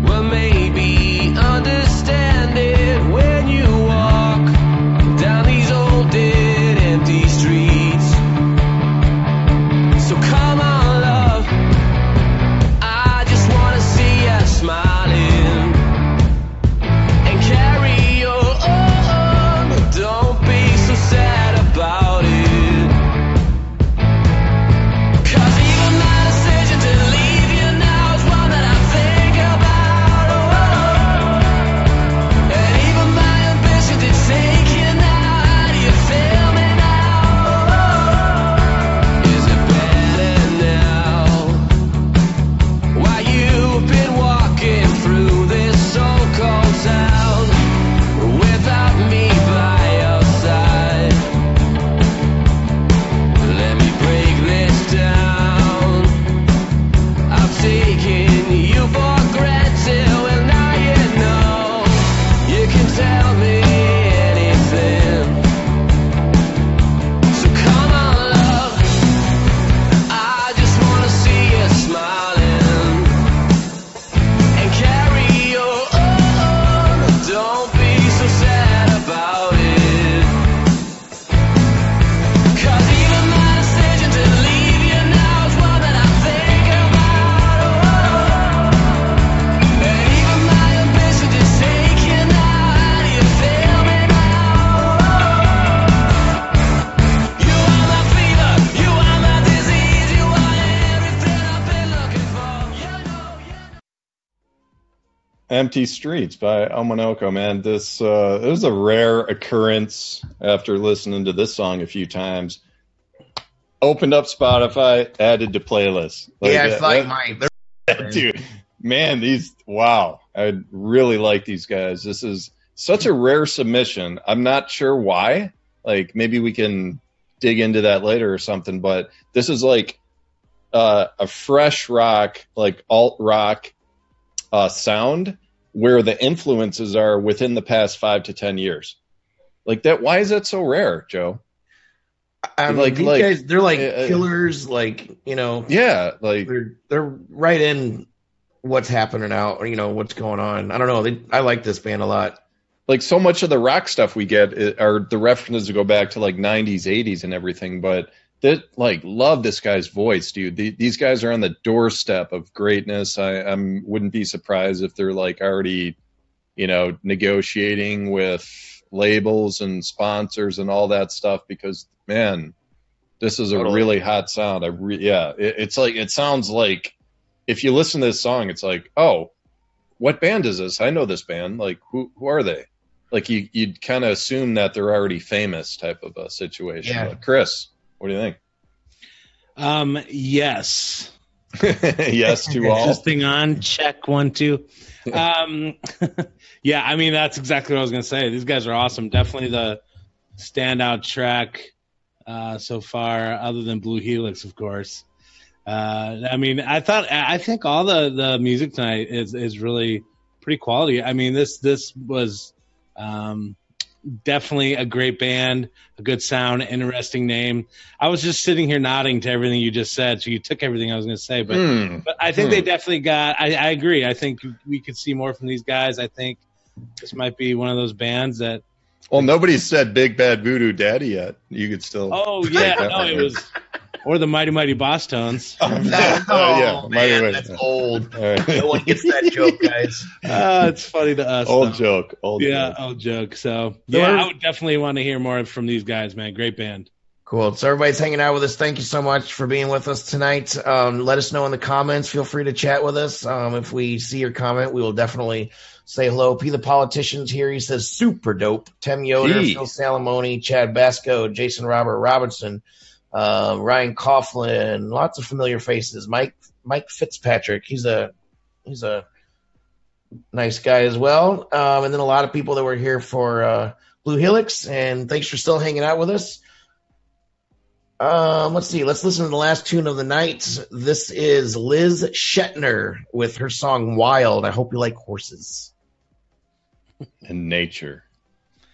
well, 0.04 0.24
maybe 0.24 1.30
understand 1.38 2.58
it 2.58 3.14
when 3.14 3.48
you 3.48 3.71
Empty 105.72 105.86
Streets 105.86 106.36
by 106.36 106.66
Omanoko, 106.66 107.32
man. 107.32 107.62
This 107.62 108.02
uh, 108.02 108.42
it 108.44 108.48
was 108.50 108.66
a 108.66 108.74
rare 108.74 109.22
occurrence 109.22 110.22
after 110.42 110.78
listening 110.78 111.24
to 111.24 111.32
this 111.32 111.56
song 111.56 111.82
a 111.82 111.88
few 111.88 112.06
times. 112.06 112.60
Opened 113.82 114.14
up 114.14 114.26
Spotify, 114.26 115.16
added 115.18 115.54
to 115.54 115.62
playlist. 115.62 116.30
Like, 116.42 116.52
yeah, 116.52 116.66
it's 116.66 116.82
like 116.82 117.08
my. 117.08 117.40
dude 118.12 118.44
man 118.82 119.22
these 119.22 119.56
wow 119.66 120.20
i 120.36 120.54
really 120.72 121.18
like 121.18 121.46
these 121.46 121.66
guys 121.66 122.04
this 122.04 122.24
is 122.24 122.52
such 122.76 123.06
a 123.06 123.14
rare 123.14 123.46
submission 123.46 124.20
i'm 124.28 124.44
not 124.44 124.70
sure 124.70 124.96
why 124.96 125.52
like 125.84 126.16
maybe 126.16 126.40
we 126.40 126.52
can 126.52 127.00
dig 127.40 127.60
into 127.60 127.82
that 127.82 128.04
later 128.04 128.34
or 128.34 128.38
something 128.38 128.82
but 128.82 129.10
this 129.34 129.50
is 129.50 129.64
like 129.64 130.00
uh, 130.74 131.08
a 131.20 131.28
fresh 131.28 131.90
rock 131.90 132.46
like 132.56 132.84
alt 132.90 133.18
rock 133.20 133.74
uh, 134.54 134.70
sound 134.70 135.38
where 135.74 136.02
the 136.02 136.24
influences 136.24 136.96
are 136.96 137.20
within 137.20 137.54
the 137.54 137.62
past 137.62 137.98
five 137.98 138.24
to 138.24 138.34
ten 138.34 138.58
years 138.58 138.98
like 139.66 139.84
that 139.84 140.02
why 140.02 140.20
is 140.20 140.30
that 140.30 140.46
so 140.46 140.62
rare 140.64 141.06
joe 141.10 141.40
I 142.58 142.70
mean, 142.70 142.78
like- 142.78 142.96
these 142.96 143.06
like- 143.06 143.22
guys, 143.22 143.44
they're 143.44 143.62
like 143.62 143.80
uh, 143.80 143.84
uh, 143.84 144.08
killers. 144.08 144.68
Like 144.68 145.18
you 145.26 145.36
know, 145.36 145.66
yeah 145.68 146.12
like 146.22 146.48
they're 146.48 146.74
they're 146.90 147.04
right 147.30 147.62
in 147.62 148.08
what's 148.62 148.90
happening 148.90 149.32
out. 149.32 149.60
Or, 149.60 149.68
you 149.68 149.76
know 149.76 149.90
what's 149.90 150.14
going 150.14 150.40
on. 150.40 150.72
I 150.72 150.78
don't 150.78 150.88
know. 150.88 151.04
They, 151.04 151.22
I 151.32 151.42
like 151.42 151.64
this 151.64 151.80
band 151.80 152.02
a 152.02 152.06
lot. 152.06 152.40
like 152.88 153.02
so 153.04 153.20
much 153.20 153.44
of 153.44 153.50
the 153.50 153.60
rock 153.60 153.88
stuff 153.88 154.16
we 154.16 154.26
get 154.26 154.58
are 154.80 155.08
the 155.08 155.18
references 155.18 155.68
to 155.68 155.74
go 155.74 155.84
back 155.84 156.12
to 156.12 156.20
like 156.20 156.36
90s 156.36 156.86
80s 156.88 157.24
and 157.24 157.34
everything 157.34 157.80
but 157.80 158.12
that 158.42 158.64
like 158.78 159.02
love 159.04 159.44
this 159.44 159.60
guy's 159.60 159.88
voice 159.88 160.32
dude. 160.32 160.56
The, 160.56 160.72
these 160.72 160.98
guys 160.98 161.24
are 161.24 161.32
on 161.32 161.42
the 161.42 161.56
doorstep 161.64 162.32
of 162.32 162.54
greatness. 162.54 163.18
I 163.18 163.42
i'm 163.42 163.84
wouldn't 163.86 164.12
be 164.12 164.26
surprised 164.26 164.84
if 164.84 164.96
they're 164.96 165.14
like 165.14 165.42
already 165.42 165.96
you 166.56 166.68
know 166.68 166.98
negotiating 167.04 168.12
with 168.12 168.50
labels 168.92 169.62
and 169.62 169.86
sponsors 169.86 170.60
and 170.60 170.70
all 170.70 170.90
that 170.90 171.12
stuff 171.12 171.42
because 171.48 171.88
man 172.08 172.54
this 173.20 173.40
is 173.40 173.52
a 173.52 173.56
Totally. 173.56 173.76
really 173.76 174.00
hot 174.00 174.30
sound. 174.30 174.66
I 174.66 174.70
re- 174.70 175.00
yeah 175.00 175.34
it, 175.38 175.56
it's 175.60 175.78
like 175.78 175.96
it 175.96 176.12
sounds 176.12 176.50
like 176.50 176.96
if 177.48 177.64
you 177.64 177.74
listen 177.74 178.02
to 178.02 178.08
this 178.08 178.22
song 178.22 178.50
it's 178.50 178.64
like 178.64 178.92
oh 178.98 179.32
what 180.00 180.20
band 180.20 180.48
is 180.48 180.58
this? 180.58 180.82
I 180.82 180.90
know 180.90 181.06
this 181.06 181.22
band. 181.22 181.60
Like 181.60 181.80
who 181.92 182.12
who 182.16 182.26
are 182.26 182.42
they? 182.42 182.66
Like 183.12 183.30
you 183.30 183.48
you'd 183.52 183.82
kind 183.82 184.04
of 184.04 184.10
assume 184.10 184.56
that 184.56 184.74
they're 184.74 184.96
already 184.96 185.20
famous 185.20 185.78
type 185.78 186.02
of 186.02 186.18
a 186.18 186.28
situation. 186.32 186.96
Yeah. 186.96 187.10
But 187.10 187.22
chris 187.22 187.68
what 188.02 188.08
do 188.08 188.16
you 188.16 188.20
think? 188.20 188.38
Um, 189.56 190.00
yes. 190.10 191.12
yes 191.62 192.48
to 192.48 192.68
all 192.68 192.88
This 192.88 193.02
thing 193.02 193.24
on 193.24 193.60
check 193.60 194.08
one 194.08 194.32
two. 194.32 194.66
Um, 195.14 195.76
yeah, 196.64 196.82
I 196.84 196.96
mean 196.96 197.14
that's 197.14 197.38
exactly 197.38 197.76
what 197.76 197.80
I 197.80 197.82
was 197.84 197.92
gonna 197.92 198.02
say. 198.02 198.30
These 198.30 198.46
guys 198.46 198.66
are 198.66 198.74
awesome. 198.74 199.10
Definitely 199.10 199.50
the 199.50 199.82
standout 200.36 201.04
track 201.04 201.62
uh, 202.26 202.58
so 202.58 202.82
far, 202.82 203.34
other 203.34 203.62
than 203.62 203.80
Blue 203.80 204.00
Helix, 204.00 204.46
of 204.46 204.56
course. 204.56 205.04
Uh, 205.68 206.22
I 206.32 206.38
mean, 206.38 206.60
I 206.60 206.80
thought 206.80 207.12
I 207.12 207.38
think 207.38 207.66
all 207.66 207.84
the 207.84 208.10
the 208.10 208.40
music 208.40 208.74
tonight 208.74 209.10
is 209.12 209.36
is 209.36 209.60
really 209.60 210.04
pretty 210.42 210.58
quality. 210.58 211.04
I 211.04 211.14
mean, 211.14 211.34
this 211.34 211.60
this 211.60 211.96
was 211.96 212.54
um, 212.96 213.56
definitely 214.24 214.76
a 214.76 214.86
great 214.86 215.20
band, 215.20 215.70
a 215.98 216.02
good 216.02 216.22
sound, 216.22 216.64
interesting 216.64 217.28
name. 217.28 217.68
I 218.00 218.08
was 218.10 218.22
just 218.22 218.44
sitting 218.44 218.68
here 218.68 218.80
nodding 218.80 219.22
to 219.22 219.30
everything 219.30 219.60
you 219.62 219.72
just 219.72 219.94
said, 219.94 220.22
so 220.22 220.30
you 220.32 220.40
took 220.40 220.64
everything 220.64 220.92
I 220.92 220.96
was 220.96 221.06
going 221.06 221.18
to 221.18 221.22
say, 221.22 221.44
but 221.44 221.58
Hmm. 221.58 221.98
but 222.04 222.16
I 222.20 222.32
think 222.32 222.48
Hmm. 222.48 222.52
they 222.52 222.62
definitely 222.62 223.00
got. 223.00 223.36
I, 223.40 223.54
I 223.54 223.70
agree. 223.70 224.06
I 224.06 224.14
think 224.14 224.40
we 224.68 224.80
could 224.80 224.98
see 224.98 225.14
more 225.14 225.34
from 225.34 225.48
these 225.48 225.64
guys. 225.64 226.00
I 226.00 226.08
think 226.08 226.40
this 227.00 227.14
might 227.14 227.38
be 227.38 227.54
one 227.54 227.70
of 227.70 227.76
those 227.78 227.94
bands 227.94 228.40
that. 228.40 228.64
well 229.12 229.22
nobody 229.22 229.58
said 229.58 229.94
big 229.94 230.18
bad 230.18 230.44
voodoo 230.44 230.72
daddy 230.72 231.10
yet 231.10 231.36
you 231.50 231.70
could 231.70 231.84
still 231.84 232.10
Oh 232.14 232.46
yeah, 232.46 232.76
no, 232.90 233.06
it 233.06 233.18
was, 233.18 233.52
or 234.06 234.18
the 234.18 234.28
Mighty 234.28 234.52
Mighty 234.52 234.76
Bosstones. 234.76 235.58
That- 235.60 236.26
Oh, 236.30 236.36
oh, 236.38 236.60
yeah, 236.60 236.82
man, 236.84 236.92
might 236.92 237.02
have 237.34 237.34
that's 237.46 237.50
old. 237.62 238.16
All 238.16 238.22
right. 238.22 238.48
No 238.48 238.68
one 238.68 238.84
gets 238.84 239.04
that 239.04 239.30
joke, 239.34 239.60
guys. 239.62 240.06
Ah, 240.26 240.68
it's 240.68 240.88
funny 240.88 241.16
to 241.16 241.28
us. 241.28 241.48
old 241.50 241.70
though. 241.74 241.78
joke 241.78 242.16
old 242.24 242.42
Yeah, 242.42 242.70
joke. 242.70 242.80
old 242.80 243.00
joke. 243.00 243.36
So 243.36 243.72
So 243.72 243.78
yeah, 243.88 244.08
every- 244.08 244.20
I 244.22 244.28
would 244.28 244.40
definitely 244.40 244.78
want 244.78 244.98
to 244.98 245.04
hear 245.04 245.20
more 245.20 245.44
from 245.46 245.66
these 245.66 245.84
guys, 245.84 246.16
man. 246.16 246.34
Great 246.34 246.58
band. 246.58 246.90
Cool. 247.26 247.56
So 247.56 247.68
everybody's 247.68 247.98
hanging 247.98 248.20
out 248.20 248.34
with 248.34 248.44
us. 248.44 248.58
Thank 248.58 248.78
you 248.78 248.84
so 248.84 249.02
much 249.02 249.32
for 249.34 249.48
being 249.48 249.70
with 249.70 249.88
us 249.88 250.06
tonight. 250.06 250.58
Um, 250.68 251.00
let 251.06 251.18
us 251.18 251.32
know 251.32 251.46
in 251.46 251.52
the 251.52 251.58
comments. 251.58 252.10
Feel 252.10 252.26
free 252.26 252.44
to 252.44 252.52
chat 252.52 252.84
with 252.84 252.98
us. 252.98 253.26
Um, 253.26 253.56
if 253.56 253.72
we 253.72 254.00
see 254.00 254.20
your 254.20 254.32
comment, 254.32 254.74
we 254.74 254.82
will 254.82 254.92
definitely 254.92 255.52
say 255.86 256.10
hello. 256.10 256.36
P 256.36 256.50
the 256.50 256.60
politicians 256.60 257.32
here. 257.32 257.50
He 257.50 257.62
says 257.62 257.90
super 257.90 258.34
dope. 258.34 258.70
Tim 258.82 259.06
Yoder, 259.06 259.40
P. 259.40 259.54
Phil 259.54 259.64
Salamone, 259.66 260.44
Chad 260.44 260.74
Basco, 260.74 261.30
Jason 261.30 261.66
Robert 261.66 262.00
Robinson, 262.00 262.64
uh, 263.14 263.58
Ryan 263.60 263.96
Coughlin. 263.96 264.90
Lots 264.90 265.20
of 265.20 265.26
familiar 265.26 265.60
faces. 265.60 266.08
Mike 266.08 266.36
Mike 266.64 266.90
Fitzpatrick. 266.90 267.64
He's 267.66 267.86
a 267.86 268.12
he's 268.64 268.84
a 268.84 269.06
nice 270.32 270.60
guy 270.60 270.84
as 270.84 270.98
well. 270.98 271.48
Um, 271.52 271.84
and 271.86 271.94
then 271.94 272.00
a 272.00 272.06
lot 272.06 272.26
of 272.26 272.34
people 272.34 272.56
that 272.56 272.64
were 272.64 272.76
here 272.76 273.00
for 273.00 273.44
uh, 273.44 273.74
Blue 274.04 274.18
Helix. 274.18 274.68
And 274.68 275.08
thanks 275.10 275.28
for 275.28 275.38
still 275.38 275.60
hanging 275.60 275.84
out 275.84 275.98
with 276.00 276.10
us. 276.10 276.40
Um, 278.00 278.56
let's 278.56 278.68
see. 278.68 278.84
Let's 278.84 279.04
listen 279.04 279.26
to 279.26 279.30
the 279.30 279.36
last 279.36 279.68
tune 279.68 279.86
of 279.86 279.96
the 279.96 280.04
night. 280.04 280.60
This 280.72 281.12
is 281.12 281.56
Liz 281.56 282.04
Shetner 282.14 282.96
with 283.14 283.38
her 283.38 283.50
song 283.50 283.96
"Wild." 283.96 284.44
I 284.44 284.50
hope 284.50 284.74
you 284.74 284.80
like 284.80 284.96
horses. 284.96 285.72
and 287.22 287.48
nature 287.48 288.04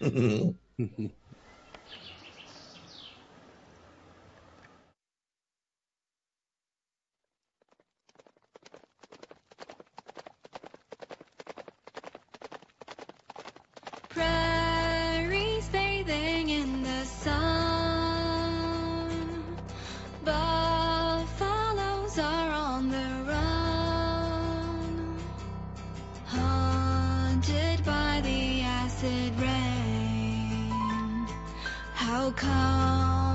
acid 28.98 29.40
rain. 29.40 31.26
How 31.94 32.32
come 32.32 33.27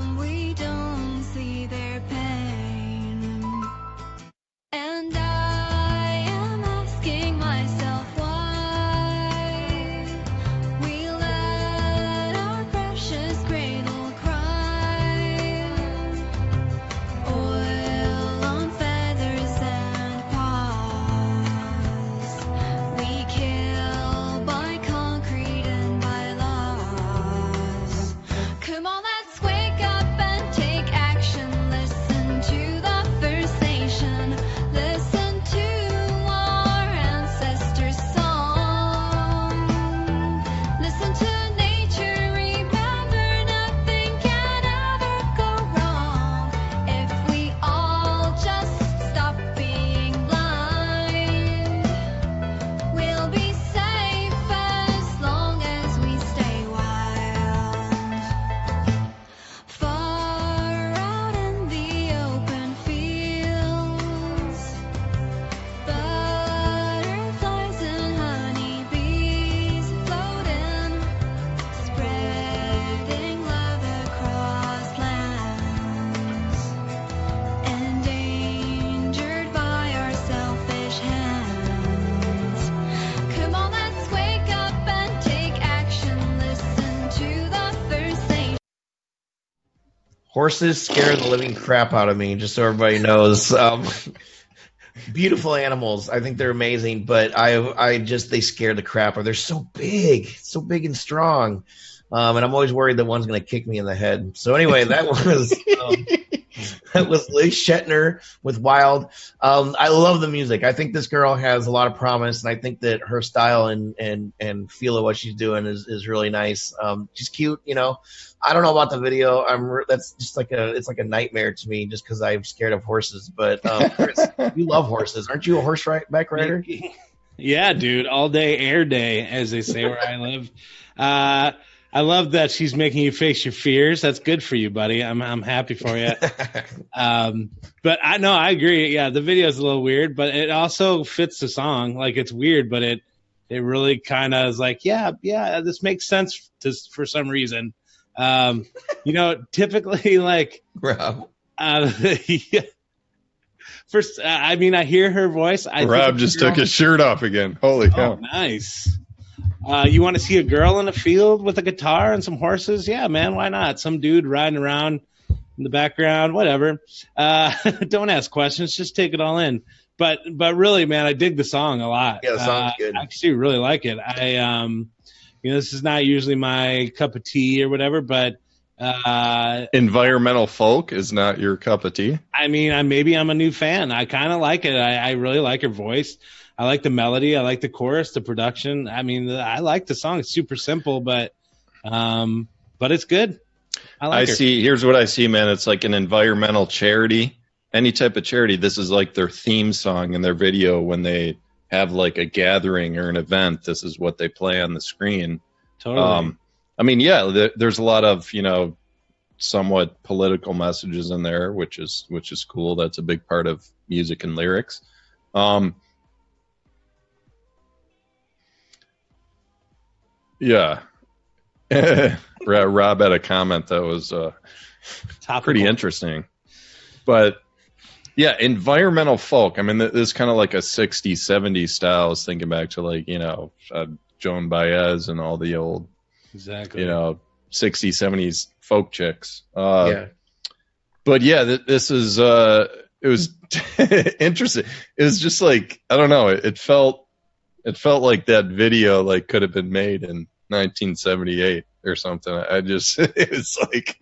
Horses 90.34 90.82
scare 90.82 91.16
the 91.16 91.28
living 91.28 91.54
crap 91.54 91.94
out 91.94 92.10
of 92.10 92.18
me, 92.18 92.34
just 92.34 92.56
so 92.56 92.64
everybody 92.64 92.98
knows. 92.98 93.54
Um, 93.54 93.88
beautiful 95.12 95.54
animals. 95.54 96.10
I 96.10 96.22
think 96.22 96.38
they're 96.38 96.50
amazing, 96.50 97.06
but 97.06 97.38
I 97.38 97.58
I 97.72 97.98
just 98.00 98.32
they 98.32 98.42
scare 98.42 98.74
the 98.74 98.82
crap 98.82 99.18
of 99.18 99.26
They're 99.26 99.36
so 99.36 99.60
big, 99.60 100.28
so 100.28 100.60
big 100.60 100.86
and 100.86 100.98
strong. 100.98 101.64
Um, 102.12 102.36
and 102.36 102.46
I'm 102.46 102.54
always 102.54 102.74
worried 102.74 102.98
that 102.98 103.06
one's 103.06 103.28
going 103.28 103.40
to 103.40 103.46
kick 103.46 103.68
me 103.68 103.78
in 103.78 103.86
the 103.86 103.96
head. 103.96 104.36
So 104.36 104.56
anyway, 104.56 104.86
that 104.86 105.06
was 105.10 105.54
um, 105.80 106.06
that 106.93 107.10
was 107.10 107.30
Liz 107.30 107.54
Shetner 107.54 108.22
with 108.41 108.60
Wild. 108.60 109.10
Um, 109.41 109.76
I 109.78 109.89
love 109.89 110.22
the 110.22 110.28
music. 110.28 110.64
I 110.64 110.74
think 110.74 110.93
this 110.93 111.08
girl 111.08 111.36
has 111.36 111.68
a 111.68 111.72
lot 111.72 111.88
of 111.88 111.95
promise, 111.95 112.43
and 112.43 112.49
I 112.56 112.60
think 112.60 112.82
that 112.82 113.01
her 113.01 113.22
style 113.22 113.68
and 113.68 113.95
and 113.99 114.34
and 114.39 114.72
feel 114.72 114.97
of 114.97 115.04
what 115.04 115.18
she's 115.18 115.36
doing 115.36 115.66
is 115.66 115.88
is 115.88 116.08
really 116.08 116.30
nice. 116.30 116.74
Um, 116.82 117.10
she's 117.14 117.30
cute, 117.30 117.62
you 117.66 117.76
know. 117.76 117.97
I 118.45 118.51
don't 118.54 118.64
know 118.64 118.72
about 118.72 118.89
the 118.89 118.99
video. 118.99 119.43
I'm 119.43 119.64
re- 119.64 119.86
that's 119.88 120.14
just 120.14 120.36
like 120.36 120.51
a 120.51 120.76
it's 120.76 120.88
like 120.88 120.99
a 120.99 121.04
nightmare 121.04 121.54
to 121.54 121.70
me, 121.70 121.86
just 121.86 122.04
because 122.04 122.22
I'm 122.22 122.43
scared 122.43 122.74
of 122.74 122.84
horses. 122.84 123.30
But 123.30 123.66
um, 123.66 123.89
Chris, 123.91 124.20
you 124.56 124.66
love 124.66 124.86
horses, 124.86 125.28
aren't 125.30 125.47
you 125.47 125.58
a 125.58 125.62
horse 125.62 125.88
ri- 125.88 126.01
back 126.10 126.32
rider? 126.32 126.64
Yeah, 127.36 127.74
dude, 127.74 128.06
all 128.06 128.30
day 128.30 128.60
air 128.60 128.86
day, 128.86 129.26
as 129.26 129.49
they 129.49 129.64
say 129.64 129.86
where 129.86 129.99
I 129.99 130.18
live. 130.18 130.51
Uh, 130.95 131.54
I 131.96 132.02
love 132.02 132.32
that 132.32 132.50
she's 132.50 132.76
making 132.76 133.04
you 133.04 133.12
face 133.12 133.46
your 133.46 133.52
fears. 133.52 134.02
That's 134.02 134.18
good 134.20 134.44
for 134.44 134.56
you, 134.56 134.72
buddy. 134.72 135.04
I'm 135.04 135.22
I'm 135.22 135.41
happy 135.44 135.76
for 135.76 135.96
you. 135.98 136.12
Um, 136.96 137.50
but 137.82 138.00
I 138.04 138.18
know 138.18 138.32
I 138.32 138.52
agree. 138.52 138.94
Yeah, 138.94 139.10
the 139.10 139.22
video 139.22 139.48
is 139.48 139.58
a 139.58 139.64
little 139.64 139.82
weird, 139.82 140.16
but 140.16 140.36
it 140.36 140.52
also 140.52 141.04
fits 141.04 141.39
the 141.39 141.48
song. 141.48 141.96
Like 141.96 142.18
it's 142.18 142.32
weird, 142.32 142.70
but 142.70 142.84
it 142.84 143.02
it 143.50 143.60
really 143.60 143.98
kind 144.00 144.34
of 144.34 144.48
is 144.50 144.60
like, 144.60 144.86
yeah, 144.86 145.12
yeah, 145.24 145.62
this 145.62 145.82
makes 145.82 146.08
sense 146.08 146.50
to, 146.62 146.74
for 146.91 147.06
some 147.08 147.30
reason. 147.30 147.74
Um, 148.16 148.66
you 149.04 149.14
know, 149.14 149.44
typically 149.52 150.18
like 150.20 150.64
Rob. 150.80 151.30
uh, 151.58 151.91
yeah. 152.28 152.62
First, 153.88 154.20
uh, 154.20 154.24
I 154.26 154.56
mean, 154.56 154.76
I 154.76 154.84
hear 154.84 155.12
her 155.12 155.28
voice. 155.30 155.66
I 155.68 155.86
Rob 155.86 156.16
it's 156.16 156.20
just 156.22 156.39
took 156.39 156.56
his 156.56 156.70
shirt 156.70 157.02
off 157.02 157.22
again. 157.24 157.58
Holy 157.60 157.88
Oh, 157.88 157.91
cow! 157.91 158.16
nice. 158.16 158.98
Uh, 159.66 159.86
you 159.89 160.01
want 160.01 160.16
to 160.16 160.22
see 160.22 160.38
a 160.38 160.43
girl 160.43 160.80
in 160.80 160.88
a 160.88 160.93
field 160.93 161.41
with 161.43 161.57
a 161.57 161.61
guitar 161.61 162.14
and 162.14 162.24
some 162.24 162.38
horses? 162.38 162.88
Yeah, 162.88 163.07
man, 163.07 163.36
why 163.36 163.49
not? 163.49 163.80
Some 163.80 163.99
dude 163.99 164.26
riding 164.28 164.59
around 164.59 165.01
in 165.57 165.64
the 165.64 165.70
background, 165.70 166.34
whatever. 166.34 166.82
Uh, 167.16 167.53
don't 167.88 168.09
ask 168.09 168.30
questions, 168.30 168.76
just 168.76 168.95
take 168.95 169.14
it 169.14 169.22
all 169.22 169.39
in. 169.39 169.61
But 169.97 170.20
but 170.32 170.55
really, 170.55 170.86
man, 170.86 171.05
I 171.05 171.14
dig 171.14 171.38
the 171.38 171.43
song 171.43 171.82
a 171.82 171.88
lot. 171.88 172.22
Yeah, 172.24 172.32
the 172.32 172.39
song's 172.39 172.72
Uh, 172.74 172.76
good. 172.80 172.95
I 172.97 173.01
actually 173.03 173.34
really 173.34 173.57
like 173.57 173.86
it. 173.86 173.99
I 173.99 174.38
um, 174.38 174.89
you 175.43 175.51
know, 175.51 175.57
this 175.57 175.74
is 175.74 175.84
not 175.84 176.03
usually 176.03 176.36
my 176.36 176.91
cup 176.97 177.16
of 177.16 177.24
tea 177.24 177.64
or 177.64 177.70
whatever, 177.70 178.01
but 178.01 178.38
uh, 178.80 179.68
Environmental 179.72 180.47
folk 180.47 180.91
is 180.91 181.14
not 181.14 181.39
your 181.39 181.57
cup 181.57 181.86
of 181.86 181.93
tea. 181.93 182.18
I 182.34 182.47
mean, 182.47 182.72
I, 182.72 182.82
maybe 182.82 183.16
I'm 183.16 183.30
a 183.30 183.36
new 183.36 183.51
fan. 183.51 183.91
I 183.91 184.05
kind 184.05 184.34
of 184.34 184.41
like 184.41 184.66
it. 184.66 184.76
I, 184.76 184.95
I 184.95 185.11
really 185.11 185.39
like 185.39 185.61
her 185.61 185.70
voice. 185.70 186.18
I 186.58 186.66
like 186.66 186.84
the 186.84 186.89
melody. 186.89 187.36
I 187.36 187.41
like 187.41 187.62
the 187.62 187.70
chorus, 187.70 188.12
the 188.12 188.22
production. 188.22 188.88
I 188.88 189.01
mean, 189.04 189.30
I 189.30 189.60
like 189.60 189.86
the 189.88 189.95
song. 189.95 190.20
It's 190.20 190.30
super 190.30 190.56
simple, 190.56 191.01
but 191.01 191.34
um, 191.84 192.47
but 192.80 192.91
it's 192.91 193.06
good. 193.06 193.39
I 193.99 194.06
I 194.06 194.08
like 194.10 194.30
her. 194.30 194.36
see. 194.36 194.62
Here's 194.62 194.86
what 194.86 194.95
I 194.95 195.06
see, 195.06 195.28
man. 195.28 195.49
It's 195.49 195.66
like 195.66 195.84
an 195.84 195.93
environmental 195.93 196.68
charity. 196.68 197.39
Any 197.74 197.91
type 197.91 198.18
of 198.18 198.24
charity. 198.24 198.56
This 198.56 198.78
is 198.78 198.91
like 198.91 199.16
their 199.16 199.30
theme 199.30 199.74
song 199.74 200.14
in 200.14 200.22
their 200.22 200.36
video 200.36 200.80
when 200.80 201.01
they 201.01 201.39
have 201.70 201.91
like 201.91 202.20
a 202.20 202.26
gathering 202.26 202.99
or 202.99 203.10
an 203.10 203.18
event. 203.18 203.64
This 203.64 203.84
is 203.84 203.97
what 203.97 204.20
they 204.20 204.30
play 204.30 204.62
on 204.62 204.76
the 204.76 204.82
screen. 204.82 205.39
Totally. 205.80 206.06
Um, 206.06 206.39
I 206.78 206.84
mean, 206.84 206.99
yeah, 206.99 207.24
there, 207.24 207.51
there's 207.56 207.80
a 207.80 207.84
lot 207.84 208.06
of 208.06 208.32
you 208.32 208.43
know, 208.43 208.78
somewhat 209.38 210.04
political 210.04 210.54
messages 210.54 211.10
in 211.10 211.24
there, 211.24 211.51
which 211.51 211.80
is 211.80 212.06
which 212.10 212.32
is 212.32 212.45
cool. 212.45 212.76
That's 212.76 212.99
a 212.99 213.04
big 213.04 213.26
part 213.26 213.47
of 213.47 213.66
music 213.89 214.24
and 214.24 214.36
lyrics. 214.36 214.82
Um, 215.34 215.76
yeah, 220.44 220.80
Rob 222.46 223.00
had 223.02 223.12
a 223.12 223.20
comment 223.20 223.68
that 223.68 223.82
was 223.82 224.12
uh, 224.12 224.32
pretty 225.41 225.66
interesting, 225.66 226.26
but 227.06 227.41
yeah, 228.16 228.36
environmental 228.39 229.18
folk. 229.18 229.58
I 229.58 229.62
mean, 229.64 229.80
th- 229.80 229.91
this 229.91 230.14
kind 230.14 230.30
of 230.30 230.38
like 230.38 230.54
a 230.54 230.58
60s, 230.58 231.14
70s 231.14 231.70
style. 231.70 232.04
I 232.06 232.08
was 232.08 232.26
thinking 232.26 232.50
back 232.50 232.72
to 232.72 232.82
like 232.82 233.08
you 233.08 233.20
know 233.20 233.52
uh, 233.72 233.88
Joan 234.20 234.50
Baez 234.50 235.10
and 235.10 235.20
all 235.20 235.38
the 235.38 235.56
old 235.56 235.88
Exactly. 236.34 236.82
you 236.82 236.88
know 236.88 237.20
60s 237.52 237.89
70s 237.89 238.48
folk 238.62 238.91
chicks 238.91 239.44
uh 239.56 239.91
yeah. 239.94 240.06
but 241.04 241.22
yeah 241.22 241.44
th- 241.44 241.62
this 241.68 241.91
is 241.91 242.20
uh 242.20 242.66
it 243.02 243.08
was 243.08 243.30
interesting 244.20 244.64
it 244.98 245.04
was 245.04 245.20
just 245.20 245.41
like 245.44 245.80
i 245.91 245.96
don't 245.98 246.10
know 246.10 246.30
it, 246.30 246.44
it 246.44 246.58
felt 246.58 247.06
it 247.64 247.78
felt 247.78 248.02
like 248.02 248.26
that 248.26 248.46
video 248.46 249.04
like 249.04 249.28
could 249.28 249.44
have 249.44 249.52
been 249.52 249.70
made 249.70 250.04
in 250.04 250.26
1978 250.54 251.66
or 251.84 251.95
something. 251.95 252.34
I 252.34 252.62
just 252.62 252.99
it 252.99 253.32
was 253.32 253.58
like 253.74 253.97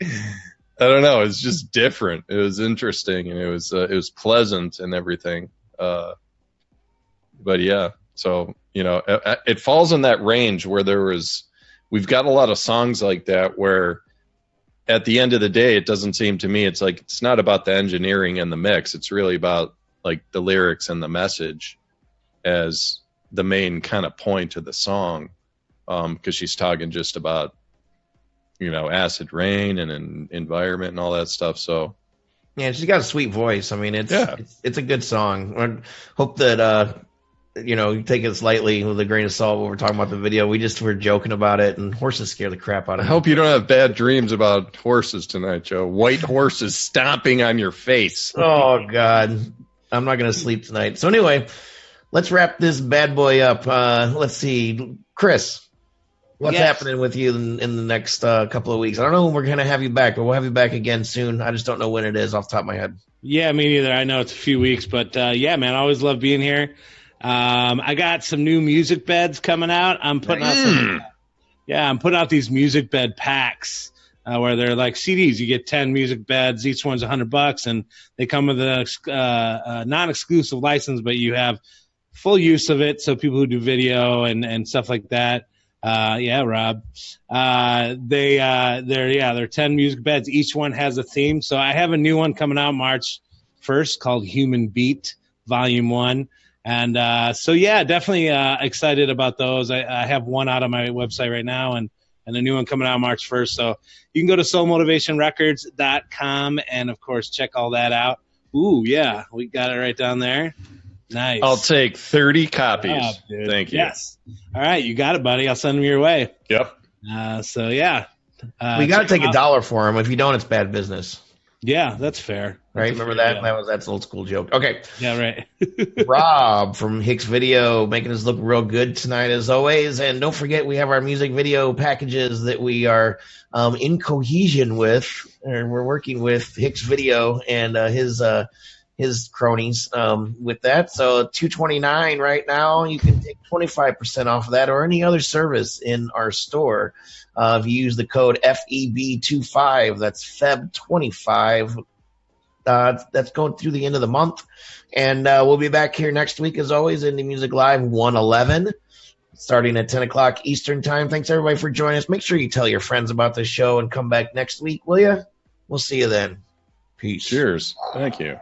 i 0.79 0.87
don't 0.87 1.03
know 1.03 1.21
it's 1.21 1.39
just 1.39 1.71
different. 1.71 2.25
It 2.29 2.35
was 2.35 2.59
interesting 2.59 3.29
and 3.29 3.39
it 3.39 3.49
was 3.49 3.73
uh, 3.73 3.87
it 3.87 3.95
was 3.95 4.09
pleasant 4.09 4.79
and 4.79 4.93
everything 4.93 5.49
uh 5.79 6.13
but 7.43 7.59
yeah 7.59 7.89
so 8.15 8.55
you 8.73 8.83
know 8.83 9.01
it, 9.07 9.39
it 9.47 9.59
falls 9.59 9.91
in 9.91 10.01
that 10.01 10.23
range 10.23 10.65
where 10.65 10.83
there 10.83 11.01
was 11.01 11.43
we've 11.89 12.07
got 12.07 12.25
a 12.25 12.31
lot 12.31 12.49
of 12.49 12.57
songs 12.57 13.01
like 13.01 13.25
that 13.25 13.57
where 13.57 14.01
at 14.87 15.05
the 15.05 15.19
end 15.19 15.33
of 15.33 15.41
the 15.41 15.49
day 15.49 15.75
it 15.75 15.85
doesn't 15.85 16.13
seem 16.13 16.37
to 16.37 16.47
me 16.47 16.65
it's 16.65 16.81
like 16.81 16.99
it's 16.99 17.21
not 17.21 17.39
about 17.39 17.65
the 17.65 17.73
engineering 17.73 18.39
and 18.39 18.51
the 18.51 18.57
mix 18.57 18.93
it's 18.93 19.11
really 19.11 19.35
about 19.35 19.75
like 20.03 20.23
the 20.31 20.41
lyrics 20.41 20.89
and 20.89 21.01
the 21.01 21.09
message 21.09 21.77
as 22.43 22.99
the 23.31 23.43
main 23.43 23.81
kind 23.81 24.05
of 24.05 24.17
point 24.17 24.55
of 24.55 24.65
the 24.65 24.73
song 24.73 25.29
um 25.87 26.13
because 26.15 26.35
she's 26.35 26.55
talking 26.55 26.91
just 26.91 27.15
about 27.15 27.55
you 28.59 28.71
know 28.71 28.89
acid 28.89 29.33
rain 29.33 29.77
and, 29.79 29.91
and 29.91 30.31
environment 30.31 30.91
and 30.91 30.99
all 30.99 31.11
that 31.13 31.27
stuff 31.27 31.57
so 31.57 31.95
Yeah, 32.55 32.71
she's 32.73 32.85
got 32.85 32.99
a 32.99 33.03
sweet 33.03 33.31
voice. 33.31 33.71
I 33.71 33.77
mean, 33.77 33.95
it's 33.95 34.11
Yeah. 34.11 34.35
it's, 34.37 34.59
it's 34.63 34.77
a 34.77 34.81
good 34.81 35.03
song. 35.03 35.55
I 35.57 35.87
hope 36.17 36.37
that 36.39 36.59
uh, 36.59 36.93
you 37.55 37.75
know, 37.75 37.91
you 37.91 38.03
take 38.03 38.23
it 38.23 38.33
slightly 38.35 38.83
with 38.83 38.99
a 38.99 39.05
grain 39.05 39.25
of 39.25 39.33
salt 39.33 39.59
when 39.59 39.69
we're 39.69 39.75
talking 39.77 39.95
about 39.95 40.09
the 40.09 40.17
video. 40.17 40.47
We 40.47 40.57
just 40.59 40.81
were 40.81 40.93
joking 40.93 41.31
about 41.33 41.59
it, 41.59 41.77
and 41.77 41.93
horses 41.93 42.29
scare 42.31 42.49
the 42.49 42.57
crap 42.57 42.87
out 42.89 42.99
i 42.99 43.03
of 43.03 43.07
me. 43.07 43.07
hope 43.09 43.25
you 43.27 43.35
don't 43.35 43.45
have 43.47 43.67
bad 43.67 43.95
dreams 43.95 44.31
about 44.31 44.75
horses 44.77 45.27
tonight 45.27 45.63
joe 45.63 45.85
white 45.87 46.21
horses 46.21 46.75
stomping 46.77 47.41
on 47.41 47.57
your 47.59 47.71
face 47.71 48.33
Oh 48.37 48.85
God, 48.85 49.53
I'm 49.91 50.05
not 50.05 50.17
gonna 50.17 50.33
sleep 50.33 50.65
tonight. 50.65 50.97
So 50.97 51.07
anyway, 51.07 51.47
let's 52.11 52.31
wrap 52.31 52.57
this 52.59 52.79
bad 52.81 53.15
boy 53.15 53.41
up. 53.41 53.65
Uh, 53.67 54.13
let's 54.15 54.35
see, 54.37 54.97
Chris, 55.15 55.65
what's 56.41 56.55
Yes. 56.55 56.65
happening 56.67 56.99
with 56.99 57.15
you 57.15 57.35
in, 57.35 57.59
in 57.59 57.75
the 57.75 57.83
next 57.83 58.23
uh, 58.23 58.47
couple 58.47 58.73
of 58.73 58.79
weeks? 58.79 58.99
I 58.99 59.03
don't 59.03 59.11
know 59.11 59.25
when 59.25 59.33
we're 59.33 59.45
gonna 59.45 59.63
have 59.63 59.83
you 59.83 59.89
back, 59.89 60.15
but 60.15 60.23
we'll 60.23 60.33
have 60.33 60.43
you 60.43 60.51
back 60.51 60.73
again 60.73 61.03
soon. 61.03 61.41
I 61.41 61.51
just 61.51 61.65
don't 61.65 61.79
know 61.79 61.89
when 61.89 62.03
it 62.05 62.15
is 62.15 62.33
off 62.33 62.49
the 62.49 62.53
top 62.53 62.61
of 62.61 62.65
my 62.65 62.75
head. 62.75 62.97
Yeah, 63.21 63.51
me 63.51 63.67
neither. 63.69 63.91
I 63.91 64.03
know 64.03 64.21
it's 64.21 64.31
a 64.31 64.35
few 64.35 64.59
weeks, 64.59 64.85
but 64.87 65.15
uh, 65.15 65.31
yeah, 65.35 65.55
man, 65.55 65.75
I 65.75 65.77
always 65.77 66.01
love 66.01 66.19
being 66.19 66.41
here. 66.41 66.75
Um, 67.21 67.79
I 67.79 67.93
got 67.93 68.23
some 68.23 68.43
new 68.43 68.59
music 68.61 69.05
beds 69.05 69.39
coming 69.39 69.69
out. 69.69 69.99
I'm 70.01 70.21
putting 70.21 70.43
out 70.43 70.55
some, 70.55 71.01
yeah, 71.67 71.87
I'm 71.87 71.99
putting 71.99 72.17
out 72.17 72.29
these 72.29 72.49
music 72.49 72.89
bed 72.89 73.15
packs 73.15 73.91
uh, 74.25 74.39
where 74.39 74.55
they're 74.55 74.75
like 74.75 74.95
CDs. 74.95 75.37
You 75.37 75.45
get 75.45 75.67
ten 75.67 75.93
music 75.93 76.25
beds, 76.25 76.65
each 76.65 76.83
one's 76.83 77.03
a 77.03 77.07
hundred 77.07 77.29
bucks, 77.29 77.67
and 77.67 77.85
they 78.17 78.25
come 78.25 78.47
with 78.47 78.59
a 78.59 78.87
uh, 79.07 79.11
uh, 79.11 79.83
non-exclusive 79.85 80.57
license, 80.57 81.01
but 81.01 81.15
you 81.15 81.35
have 81.35 81.59
full 82.13 82.39
use 82.39 82.69
of 82.71 82.81
it. 82.81 83.01
So 83.01 83.15
people 83.15 83.37
who 83.37 83.45
do 83.45 83.59
video 83.59 84.23
and 84.23 84.43
and 84.43 84.67
stuff 84.67 84.89
like 84.89 85.09
that. 85.09 85.45
Uh, 85.83 86.17
yeah, 86.19 86.41
Rob. 86.41 86.83
Uh, 87.29 87.95
they 87.97 88.39
uh, 88.39 88.81
they're 88.85 89.09
yeah, 89.09 89.33
they're 89.33 89.47
ten 89.47 89.75
music 89.75 90.03
beds. 90.03 90.29
Each 90.29 90.55
one 90.55 90.71
has 90.73 90.97
a 90.97 91.03
theme. 91.03 91.41
So 91.41 91.57
I 91.57 91.73
have 91.73 91.91
a 91.91 91.97
new 91.97 92.17
one 92.17 92.33
coming 92.33 92.57
out 92.57 92.73
March 92.73 93.19
first 93.61 93.99
called 93.99 94.25
Human 94.25 94.67
Beat 94.67 95.15
Volume 95.47 95.89
One. 95.89 96.29
And 96.63 96.95
uh, 96.95 97.33
so 97.33 97.53
yeah, 97.53 97.83
definitely 97.83 98.29
uh, 98.29 98.57
excited 98.61 99.09
about 99.09 99.39
those. 99.39 99.71
I, 99.71 99.83
I 99.83 100.05
have 100.05 100.25
one 100.25 100.47
out 100.47 100.61
on 100.61 100.69
my 100.69 100.89
website 100.89 101.31
right 101.31 101.45
now, 101.45 101.73
and 101.73 101.89
and 102.27 102.37
a 102.37 102.41
new 102.41 102.55
one 102.55 102.65
coming 102.65 102.87
out 102.87 102.99
March 102.99 103.27
first. 103.27 103.55
So 103.55 103.77
you 104.13 104.21
can 104.21 104.27
go 104.27 104.35
to 104.35 104.43
soulmotivationrecords.com 104.43 106.59
and 106.69 106.89
of 106.89 106.99
course 106.99 107.29
check 107.29 107.51
all 107.55 107.69
that 107.71 107.91
out. 107.91 108.19
Ooh, 108.55 108.83
yeah, 108.85 109.23
we 109.31 109.47
got 109.47 109.71
it 109.71 109.77
right 109.77 109.97
down 109.97 110.19
there. 110.19 110.53
Nice. 111.11 111.41
i'll 111.43 111.57
take 111.57 111.97
30 111.97 112.47
copies 112.47 112.91
job, 112.91 113.15
thank 113.47 113.71
you 113.71 113.79
Yes. 113.79 114.17
All 114.55 114.61
right, 114.61 114.83
you 114.83 114.93
got 114.95 115.15
it, 115.15 115.23
buddy. 115.23 115.47
I'll 115.47 115.55
send 115.55 115.77
them 115.77 115.83
your 115.85 115.99
way. 115.99 116.31
yep 116.49 116.75
Uh, 117.11 117.41
so 117.41 117.67
yeah, 117.69 118.05
uh, 118.59 118.77
we 118.79 118.87
got 118.87 119.01
to 119.01 119.07
take 119.07 119.23
a 119.23 119.31
dollar 119.31 119.61
for 119.61 119.85
them. 119.85 119.97
If 119.97 120.07
you 120.09 120.15
don't, 120.15 120.35
it's 120.35 120.43
bad 120.43 120.71
business, 120.71 121.19
Yeah, 121.61 121.95
that's 121.99 122.19
fair. 122.19 122.59
right? 122.73 122.87
That's 122.87 122.99
a 122.99 123.03
Remember 123.03 123.15
fair 123.15 123.25
that? 123.27 123.33
deal. 123.35 123.43
That 123.43 123.57
was 123.57 123.67
that's 123.67 123.87
an 123.87 123.93
old 123.93 124.03
school 124.03 124.25
joke. 124.25 124.49
Okay. 124.53 124.81
Yeah, 124.99 125.17
right. 125.19 125.47
Rob 126.07 126.75
from 126.75 127.01
Hicks 127.01 127.25
Video 127.25 127.85
making 127.87 128.11
us 128.11 128.23
look 128.23 128.37
real 128.39 128.61
good 128.63 128.95
tonight 128.97 129.31
as 129.31 129.49
always. 129.49 129.99
And 129.99 130.19
don't 130.21 130.33
forget 130.35 130.65
we 130.65 130.77
have 130.77 130.89
our 130.89 131.01
music 131.01 131.31
video 131.33 131.73
packages 131.73 132.43
that 132.43 132.61
we 132.61 132.85
are 132.85 133.19
um, 133.53 133.75
in 133.75 133.99
cohesion 133.99 134.75
with, 134.77 135.07
and 135.43 135.69
we're 135.71 135.83
working 135.83 136.21
with 136.21 136.55
Hicks 136.55 136.81
Video 136.81 137.39
and 137.39 137.75
uh, 137.77 137.87
his 137.89 138.21
uh, 138.21 138.45
his 139.01 139.29
cronies 139.29 139.89
um, 139.93 140.35
with 140.41 140.61
that. 140.61 140.91
So 140.91 141.27
two 141.27 141.49
twenty 141.49 141.79
nine 141.79 142.19
right 142.19 142.43
now. 142.47 142.83
You 142.83 142.99
can 142.99 143.19
take 143.19 143.37
twenty 143.43 143.67
five 143.67 143.97
percent 143.97 144.29
off 144.29 144.45
of 144.45 144.51
that 144.51 144.69
or 144.69 144.83
any 144.83 145.03
other 145.03 145.19
service 145.19 145.79
in 145.79 146.11
our 146.13 146.31
store. 146.31 146.93
Uh, 147.35 147.59
if 147.61 147.67
you 147.67 147.83
use 147.83 147.95
the 147.95 148.05
code 148.05 148.39
FEB25, 148.43 149.99
that's 149.99 150.23
Feb25. 150.23 151.83
Uh, 152.65 152.99
that's 153.11 153.31
going 153.31 153.55
through 153.55 153.71
the 153.71 153.85
end 153.85 153.95
of 153.95 154.01
the 154.01 154.07
month. 154.07 154.43
And 154.93 155.25
uh, 155.27 155.43
we'll 155.47 155.57
be 155.57 155.69
back 155.69 155.95
here 155.95 156.11
next 156.11 156.39
week, 156.39 156.57
as 156.57 156.71
always, 156.71 157.03
Indie 157.03 157.25
Music 157.25 157.53
Live 157.53 157.81
111, 157.81 158.73
starting 159.33 159.77
at 159.77 159.89
10 159.89 160.03
o'clock 160.03 160.41
Eastern 160.43 160.81
Time. 160.81 161.09
Thanks, 161.09 161.29
everybody, 161.29 161.57
for 161.57 161.71
joining 161.71 161.97
us. 161.97 162.09
Make 162.09 162.21
sure 162.21 162.37
you 162.37 162.49
tell 162.49 162.67
your 162.67 162.81
friends 162.81 163.09
about 163.09 163.33
the 163.33 163.45
show 163.45 163.79
and 163.79 163.89
come 163.89 164.09
back 164.09 164.35
next 164.35 164.61
week, 164.61 164.85
will 164.85 164.99
you? 164.99 165.23
We'll 165.67 165.79
see 165.79 165.99
you 165.99 166.07
then. 166.07 166.43
Peace. 166.97 167.25
cheers 167.25 167.75
thank 167.93 168.19
you 168.19 168.37